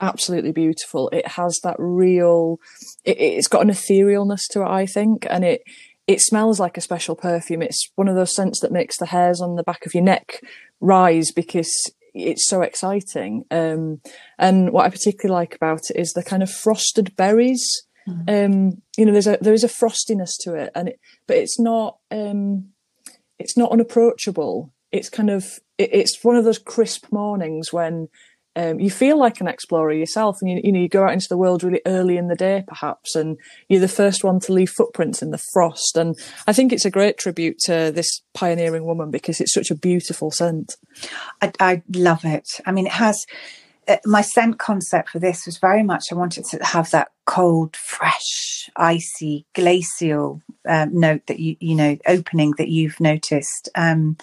absolutely 0.00 0.52
beautiful. 0.52 1.08
It 1.10 1.26
has 1.28 1.60
that 1.62 1.76
real, 1.78 2.58
it, 3.04 3.36
has 3.36 3.48
got 3.48 3.62
an 3.62 3.70
etherealness 3.70 4.42
to 4.50 4.62
it, 4.62 4.68
I 4.68 4.86
think, 4.86 5.26
and 5.30 5.44
it 5.44 5.62
it 6.08 6.20
smells 6.20 6.58
like 6.58 6.76
a 6.76 6.80
special 6.80 7.14
perfume. 7.14 7.62
It's 7.62 7.90
one 7.94 8.08
of 8.08 8.16
those 8.16 8.34
scents 8.34 8.60
that 8.60 8.72
makes 8.72 8.98
the 8.98 9.06
hairs 9.06 9.40
on 9.40 9.54
the 9.54 9.62
back 9.62 9.86
of 9.86 9.94
your 9.94 10.02
neck 10.02 10.40
rise 10.80 11.30
because 11.30 11.72
it's 12.12 12.48
so 12.48 12.62
exciting. 12.62 13.44
Um, 13.50 14.00
and 14.38 14.72
what 14.72 14.84
I 14.84 14.90
particularly 14.90 15.38
like 15.38 15.54
about 15.54 15.90
it 15.90 15.96
is 15.96 16.12
the 16.12 16.24
kind 16.24 16.42
of 16.42 16.50
frosted 16.50 17.14
berries. 17.16 17.84
Mm. 18.08 18.44
Um, 18.44 18.82
you 18.96 19.06
know, 19.06 19.12
there's 19.12 19.26
a 19.26 19.38
there 19.40 19.54
is 19.54 19.64
a 19.64 19.68
frostiness 19.68 20.36
to 20.42 20.54
it, 20.54 20.70
and 20.74 20.88
it, 20.88 21.00
but 21.26 21.36
it's 21.36 21.58
not 21.58 21.98
um, 22.10 22.68
it's 23.38 23.56
not 23.56 23.72
unapproachable. 23.72 24.72
It's 24.90 25.08
kind 25.08 25.30
of 25.30 25.60
it, 25.78 25.90
it's 25.92 26.22
one 26.22 26.36
of 26.36 26.44
those 26.44 26.58
crisp 26.58 27.06
mornings 27.10 27.72
when 27.72 28.08
um, 28.54 28.80
you 28.80 28.90
feel 28.90 29.18
like 29.18 29.40
an 29.40 29.48
explorer 29.48 29.92
yourself, 29.92 30.38
and 30.42 30.50
you, 30.50 30.60
you 30.62 30.72
know 30.72 30.80
you 30.80 30.88
go 30.88 31.04
out 31.04 31.12
into 31.12 31.28
the 31.28 31.38
world 31.38 31.62
really 31.62 31.80
early 31.86 32.18
in 32.18 32.28
the 32.28 32.34
day, 32.34 32.64
perhaps, 32.66 33.14
and 33.14 33.38
you're 33.68 33.80
the 33.80 33.88
first 33.88 34.24
one 34.24 34.40
to 34.40 34.52
leave 34.52 34.70
footprints 34.70 35.22
in 35.22 35.30
the 35.30 35.42
frost. 35.52 35.96
And 35.96 36.18
I 36.46 36.52
think 36.52 36.72
it's 36.72 36.84
a 36.84 36.90
great 36.90 37.16
tribute 37.16 37.58
to 37.60 37.90
this 37.94 38.22
pioneering 38.34 38.84
woman 38.84 39.10
because 39.10 39.40
it's 39.40 39.54
such 39.54 39.70
a 39.70 39.76
beautiful 39.76 40.30
scent. 40.30 40.76
I, 41.40 41.52
I 41.60 41.82
love 41.94 42.24
it. 42.24 42.46
I 42.66 42.72
mean, 42.72 42.86
it 42.86 42.92
has 42.92 43.24
my 44.06 44.20
scent 44.20 44.58
concept 44.58 45.10
for 45.10 45.18
this 45.18 45.46
was 45.46 45.58
very 45.58 45.82
much 45.82 46.06
I 46.10 46.14
wanted 46.14 46.44
to 46.46 46.64
have 46.64 46.90
that 46.90 47.08
cold, 47.26 47.76
fresh, 47.76 48.70
icy, 48.76 49.44
glacial 49.54 50.40
um, 50.68 50.98
note 50.98 51.26
that 51.26 51.40
you 51.40 51.56
you 51.60 51.74
know 51.74 51.96
opening 52.06 52.54
that 52.58 52.68
you've 52.68 53.00
noticed. 53.00 53.68
Um, 53.74 54.16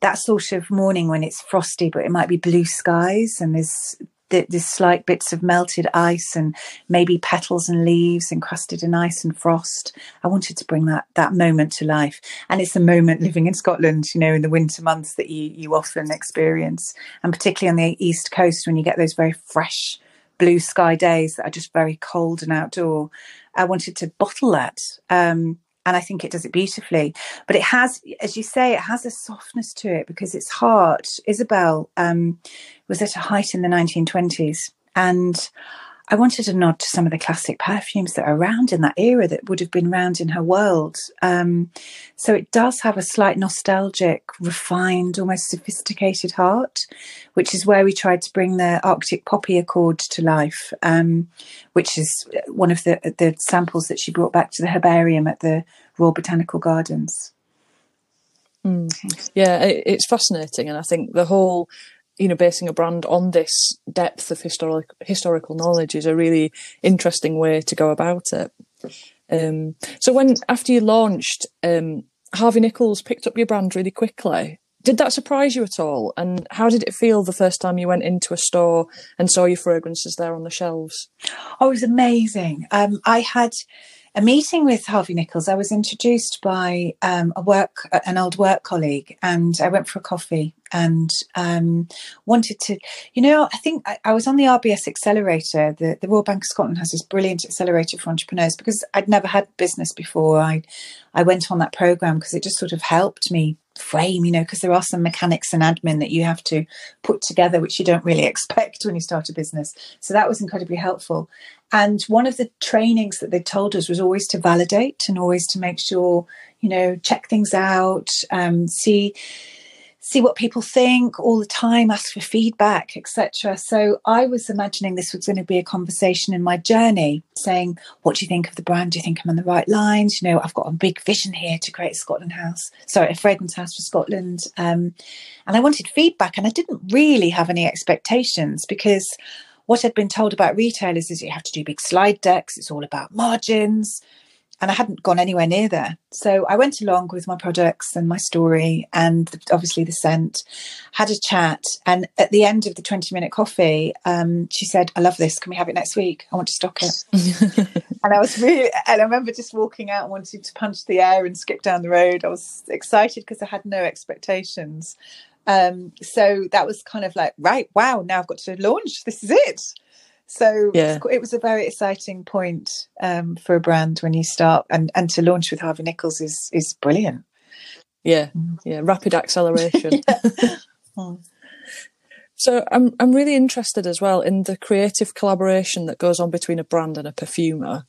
that 0.00 0.18
sort 0.18 0.52
of 0.52 0.70
morning 0.70 1.08
when 1.08 1.24
it's 1.24 1.40
frosty, 1.40 1.88
but 1.88 2.04
it 2.04 2.10
might 2.10 2.28
be 2.28 2.36
blue 2.36 2.66
skies 2.66 3.38
and 3.40 3.54
there's 3.54 3.96
there's 4.30 4.66
slight 4.66 5.06
bits 5.06 5.32
of 5.32 5.42
melted 5.42 5.86
ice 5.94 6.34
and 6.34 6.56
maybe 6.88 7.18
petals 7.18 7.68
and 7.68 7.84
leaves 7.84 8.32
encrusted 8.32 8.82
in 8.82 8.94
ice 8.94 9.24
and 9.24 9.36
frost. 9.36 9.96
I 10.24 10.28
wanted 10.28 10.56
to 10.56 10.64
bring 10.64 10.86
that 10.86 11.04
that 11.14 11.32
moment 11.32 11.72
to 11.74 11.84
life, 11.84 12.20
and 12.48 12.60
it's 12.60 12.76
a 12.76 12.80
moment 12.80 13.22
living 13.22 13.46
in 13.46 13.54
Scotland, 13.54 14.06
you 14.14 14.20
know, 14.20 14.34
in 14.34 14.42
the 14.42 14.50
winter 14.50 14.82
months 14.82 15.14
that 15.14 15.30
you 15.30 15.52
you 15.54 15.74
often 15.74 16.10
experience, 16.10 16.94
and 17.22 17.32
particularly 17.32 17.70
on 17.70 17.76
the 17.76 18.06
east 18.06 18.30
coast 18.30 18.66
when 18.66 18.76
you 18.76 18.82
get 18.82 18.96
those 18.96 19.14
very 19.14 19.32
fresh 19.32 19.98
blue 20.38 20.58
sky 20.58 20.94
days 20.94 21.36
that 21.36 21.46
are 21.46 21.50
just 21.50 21.72
very 21.72 21.96
cold 21.96 22.42
and 22.42 22.52
outdoor. 22.52 23.10
I 23.54 23.64
wanted 23.64 23.96
to 23.96 24.12
bottle 24.18 24.50
that. 24.52 24.78
Um, 25.08 25.58
and 25.86 25.96
I 25.96 26.00
think 26.00 26.24
it 26.24 26.32
does 26.32 26.44
it 26.44 26.52
beautifully. 26.52 27.14
But 27.46 27.56
it 27.56 27.62
has, 27.62 28.02
as 28.20 28.36
you 28.36 28.42
say, 28.42 28.74
it 28.74 28.80
has 28.80 29.06
a 29.06 29.10
softness 29.10 29.72
to 29.74 29.88
it 29.88 30.06
because 30.06 30.34
its 30.34 30.50
heart, 30.50 31.18
Isobel, 31.26 31.88
um, 31.96 32.40
was 32.88 33.00
at 33.00 33.16
a 33.16 33.20
height 33.20 33.54
in 33.54 33.62
the 33.62 33.68
1920s, 33.68 34.72
and 34.96 35.48
I 36.08 36.14
wanted 36.14 36.44
to 36.44 36.54
nod 36.54 36.78
to 36.78 36.86
some 36.88 37.04
of 37.04 37.10
the 37.10 37.18
classic 37.18 37.58
perfumes 37.58 38.12
that 38.12 38.26
are 38.26 38.36
around 38.36 38.72
in 38.72 38.80
that 38.82 38.94
era 38.96 39.26
that 39.26 39.48
would 39.48 39.58
have 39.58 39.72
been 39.72 39.92
around 39.92 40.20
in 40.20 40.28
her 40.28 40.42
world. 40.42 40.96
Um, 41.20 41.70
so 42.14 42.32
it 42.32 42.50
does 42.52 42.80
have 42.82 42.96
a 42.96 43.02
slight 43.02 43.36
nostalgic, 43.36 44.22
refined, 44.38 45.18
almost 45.18 45.48
sophisticated 45.48 46.32
heart, 46.32 46.78
which 47.34 47.54
is 47.54 47.66
where 47.66 47.84
we 47.84 47.92
tried 47.92 48.22
to 48.22 48.32
bring 48.32 48.56
the 48.56 48.80
Arctic 48.84 49.24
poppy 49.24 49.58
accord 49.58 49.98
to 49.98 50.22
life, 50.22 50.72
um, 50.82 51.28
which 51.72 51.98
is 51.98 52.28
one 52.46 52.70
of 52.70 52.84
the 52.84 53.00
the 53.18 53.34
samples 53.40 53.88
that 53.88 53.98
she 53.98 54.12
brought 54.12 54.32
back 54.32 54.52
to 54.52 54.62
the 54.62 54.68
herbarium 54.68 55.26
at 55.26 55.40
the 55.40 55.64
Royal 55.98 56.12
Botanical 56.12 56.60
Gardens. 56.60 57.32
Mm. 58.64 58.90
Yeah, 59.34 59.62
it's 59.64 60.06
fascinating, 60.06 60.68
and 60.68 60.78
I 60.78 60.82
think 60.82 61.14
the 61.14 61.24
whole 61.24 61.68
you 62.18 62.28
know, 62.28 62.34
basing 62.34 62.68
a 62.68 62.72
brand 62.72 63.04
on 63.06 63.30
this 63.30 63.78
depth 63.90 64.30
of 64.30 64.40
historic, 64.40 64.90
historical 65.00 65.54
knowledge 65.54 65.94
is 65.94 66.06
a 66.06 66.16
really 66.16 66.52
interesting 66.82 67.38
way 67.38 67.60
to 67.60 67.74
go 67.74 67.90
about 67.90 68.24
it. 68.32 68.52
Um, 69.30 69.74
so 70.00 70.12
when, 70.12 70.34
after 70.48 70.72
you 70.72 70.80
launched, 70.80 71.46
um, 71.62 72.04
Harvey 72.34 72.60
Nichols 72.60 73.02
picked 73.02 73.26
up 73.26 73.36
your 73.36 73.46
brand 73.46 73.76
really 73.76 73.90
quickly. 73.90 74.60
Did 74.86 74.98
that 74.98 75.12
surprise 75.12 75.56
you 75.56 75.64
at 75.64 75.80
all? 75.80 76.14
And 76.16 76.46
how 76.52 76.68
did 76.68 76.84
it 76.84 76.94
feel 76.94 77.24
the 77.24 77.32
first 77.32 77.60
time 77.60 77.76
you 77.76 77.88
went 77.88 78.04
into 78.04 78.32
a 78.32 78.36
store 78.36 78.86
and 79.18 79.28
saw 79.28 79.44
your 79.44 79.56
fragrances 79.56 80.14
there 80.16 80.32
on 80.32 80.44
the 80.44 80.48
shelves? 80.50 81.08
Oh, 81.58 81.66
it 81.66 81.70
was 81.70 81.82
amazing. 81.82 82.68
Um, 82.70 83.00
I 83.04 83.18
had, 83.18 83.50
a 84.14 84.22
meeting 84.22 84.64
with 84.64 84.86
Harvey 84.86 85.12
Nichols, 85.12 85.48
I 85.48 85.56
was 85.56 85.72
introduced 85.72 86.38
by 86.40 86.94
um, 87.02 87.32
a 87.34 87.42
work, 87.42 87.88
an 88.06 88.16
old 88.16 88.38
work 88.38 88.62
colleague, 88.62 89.18
and 89.22 89.54
I 89.60 89.68
went 89.68 89.88
for 89.88 89.98
a 89.98 90.02
coffee 90.02 90.54
and 90.72 91.10
um, 91.34 91.88
wanted 92.24 92.60
to, 92.60 92.78
you 93.12 93.22
know, 93.22 93.48
I 93.52 93.56
think 93.58 93.82
I, 93.86 93.98
I, 94.04 94.14
was 94.14 94.28
on 94.28 94.36
the 94.36 94.44
RBS 94.44 94.86
accelerator. 94.86 95.74
The, 95.78 95.98
the 96.00 96.08
Royal 96.08 96.22
Bank 96.22 96.44
of 96.44 96.46
Scotland 96.46 96.78
has 96.78 96.92
this 96.92 97.02
brilliant 97.02 97.44
accelerator 97.44 97.98
for 97.98 98.08
entrepreneurs 98.08 98.56
because 98.56 98.82
I'd 98.94 99.08
never 99.08 99.26
had 99.26 99.48
business 99.56 99.92
before. 99.92 100.38
I, 100.38 100.62
I 101.12 101.22
went 101.22 101.50
on 101.50 101.58
that 101.58 101.74
program 101.74 102.18
because 102.18 102.34
it 102.34 102.44
just 102.44 102.58
sort 102.58 102.72
of 102.72 102.82
helped 102.82 103.30
me 103.30 103.58
frame, 103.78 104.24
you 104.24 104.32
know, 104.32 104.42
because 104.42 104.60
there 104.60 104.72
are 104.72 104.82
some 104.82 105.02
mechanics 105.02 105.52
and 105.52 105.62
admin 105.62 106.00
that 106.00 106.10
you 106.10 106.24
have 106.24 106.42
to 106.44 106.64
put 107.02 107.22
together, 107.22 107.60
which 107.60 107.78
you 107.78 107.84
don't 107.84 108.04
really 108.04 108.24
expect 108.26 108.84
when 108.84 108.94
you 108.94 109.00
start 109.00 109.28
a 109.28 109.32
business. 109.32 109.72
So 110.00 110.14
that 110.14 110.28
was 110.28 110.40
incredibly 110.40 110.76
helpful. 110.76 111.28
And 111.72 112.00
one 112.08 112.26
of 112.26 112.36
the 112.36 112.50
trainings 112.60 113.18
that 113.18 113.30
they 113.30 113.40
told 113.40 113.74
us 113.74 113.88
was 113.88 114.00
always 114.00 114.28
to 114.28 114.38
validate 114.38 115.02
and 115.08 115.18
always 115.18 115.46
to 115.48 115.58
make 115.58 115.80
sure, 115.80 116.26
you 116.60 116.68
know, 116.68 116.96
check 116.96 117.28
things 117.28 117.52
out, 117.54 118.08
um, 118.30 118.68
see 118.68 119.14
see 120.06 120.20
what 120.20 120.36
people 120.36 120.62
think 120.62 121.18
all 121.18 121.40
the 121.40 121.44
time, 121.44 121.90
ask 121.90 122.12
for 122.12 122.20
feedback, 122.20 122.96
etc. 122.96 123.58
So 123.58 123.98
I 124.04 124.24
was 124.26 124.48
imagining 124.48 124.94
this 124.94 125.12
was 125.12 125.26
going 125.26 125.34
to 125.36 125.42
be 125.42 125.58
a 125.58 125.64
conversation 125.64 126.32
in 126.32 126.44
my 126.44 126.56
journey, 126.56 127.24
saying, 127.36 127.76
"What 128.02 128.14
do 128.14 128.24
you 128.24 128.28
think 128.28 128.48
of 128.48 128.54
the 128.54 128.62
brand? 128.62 128.92
Do 128.92 129.00
you 129.00 129.02
think 129.02 129.18
I'm 129.18 129.30
on 129.30 129.34
the 129.34 129.42
right 129.42 129.68
lines? 129.68 130.22
You 130.22 130.28
know, 130.28 130.40
I've 130.44 130.54
got 130.54 130.68
a 130.68 130.70
big 130.70 131.00
vision 131.00 131.32
here 131.32 131.58
to 131.60 131.72
create 131.72 131.90
a 131.90 131.96
Scotland 131.96 132.34
house, 132.34 132.70
sorry, 132.86 133.10
a 133.10 133.16
fragrance 133.16 133.54
house 133.54 133.74
for 133.74 133.82
Scotland." 133.82 134.44
Um, 134.56 134.94
and 135.44 135.56
I 135.56 135.60
wanted 135.60 135.88
feedback, 135.88 136.38
and 136.38 136.46
I 136.46 136.50
didn't 136.50 136.82
really 136.92 137.30
have 137.30 137.50
any 137.50 137.66
expectations 137.66 138.64
because 138.64 139.12
what 139.64 139.84
I'd 139.84 139.94
been 139.94 140.08
told 140.08 140.32
about 140.32 140.54
retailers 140.54 141.10
is 141.10 141.20
you 141.20 141.32
have 141.32 141.42
to 141.42 141.52
do 141.52 141.64
big 141.64 141.80
slide 141.80 142.20
decks. 142.20 142.56
It's 142.56 142.70
all 142.70 142.84
about 142.84 143.12
margins 143.12 144.02
and 144.60 144.70
I 144.70 144.74
hadn't 144.74 145.02
gone 145.02 145.18
anywhere 145.18 145.46
near 145.46 145.68
there. 145.68 145.98
So 146.12 146.46
I 146.46 146.56
went 146.56 146.80
along 146.80 147.10
with 147.12 147.26
my 147.26 147.36
products 147.36 147.94
and 147.94 148.08
my 148.08 148.16
story 148.16 148.88
and 148.92 149.30
obviously 149.52 149.84
the 149.84 149.92
scent, 149.92 150.42
had 150.92 151.10
a 151.10 151.16
chat. 151.28 151.62
And 151.84 152.08
at 152.16 152.30
the 152.30 152.44
end 152.44 152.66
of 152.66 152.74
the 152.74 152.82
20 152.82 153.14
minute 153.14 153.32
coffee, 153.32 153.92
um, 154.04 154.48
she 154.50 154.64
said, 154.64 154.92
I 154.96 155.00
love 155.00 155.18
this. 155.18 155.38
Can 155.38 155.50
we 155.50 155.56
have 155.56 155.68
it 155.68 155.74
next 155.74 155.96
week? 155.96 156.26
I 156.32 156.36
want 156.36 156.48
to 156.48 156.54
stock 156.54 156.78
it. 156.82 156.94
and 158.02 158.14
I 158.14 158.18
was 158.18 158.38
really, 158.40 158.70
and 158.86 159.00
I 159.00 159.04
remember 159.04 159.32
just 159.32 159.52
walking 159.52 159.90
out 159.90 160.08
wanting 160.08 160.42
to 160.42 160.52
punch 160.54 160.86
the 160.86 161.00
air 161.00 161.26
and 161.26 161.36
skip 161.36 161.62
down 161.62 161.82
the 161.82 161.90
road. 161.90 162.24
I 162.24 162.28
was 162.28 162.64
excited 162.68 163.22
because 163.22 163.42
I 163.42 163.46
had 163.46 163.64
no 163.64 163.78
expectations. 163.78 164.96
Um, 165.46 165.92
so 166.02 166.48
that 166.50 166.66
was 166.66 166.82
kind 166.82 167.04
of 167.04 167.14
like, 167.14 167.34
right, 167.38 167.68
wow, 167.74 168.02
now 168.04 168.18
I've 168.18 168.26
got 168.26 168.38
to 168.38 168.60
launch. 168.60 169.04
This 169.04 169.22
is 169.22 169.30
it. 169.30 169.60
So 170.26 170.72
yeah. 170.74 170.98
it 171.10 171.20
was 171.20 171.32
a 171.32 171.38
very 171.38 171.66
exciting 171.66 172.24
point 172.24 172.88
um, 173.00 173.36
for 173.36 173.54
a 173.54 173.60
brand 173.60 174.00
when 174.00 174.12
you 174.12 174.24
start, 174.24 174.66
and, 174.70 174.90
and 174.94 175.08
to 175.10 175.22
launch 175.22 175.50
with 175.50 175.60
Harvey 175.60 175.84
Nichols 175.84 176.20
is 176.20 176.50
is 176.52 176.74
brilliant. 176.74 177.24
Yeah, 178.02 178.30
mm. 178.36 178.58
yeah, 178.64 178.80
rapid 178.82 179.14
acceleration. 179.14 180.02
Hmm. 180.98 181.16
So 182.38 182.64
I'm 182.70 182.94
I'm 183.00 183.12
really 183.12 183.34
interested 183.34 183.86
as 183.86 184.00
well 184.00 184.20
in 184.20 184.42
the 184.42 184.58
creative 184.58 185.14
collaboration 185.14 185.86
that 185.86 185.96
goes 185.96 186.20
on 186.20 186.30
between 186.30 186.58
a 186.58 186.64
brand 186.64 186.98
and 186.98 187.08
a 187.08 187.12
perfumer. 187.12 187.86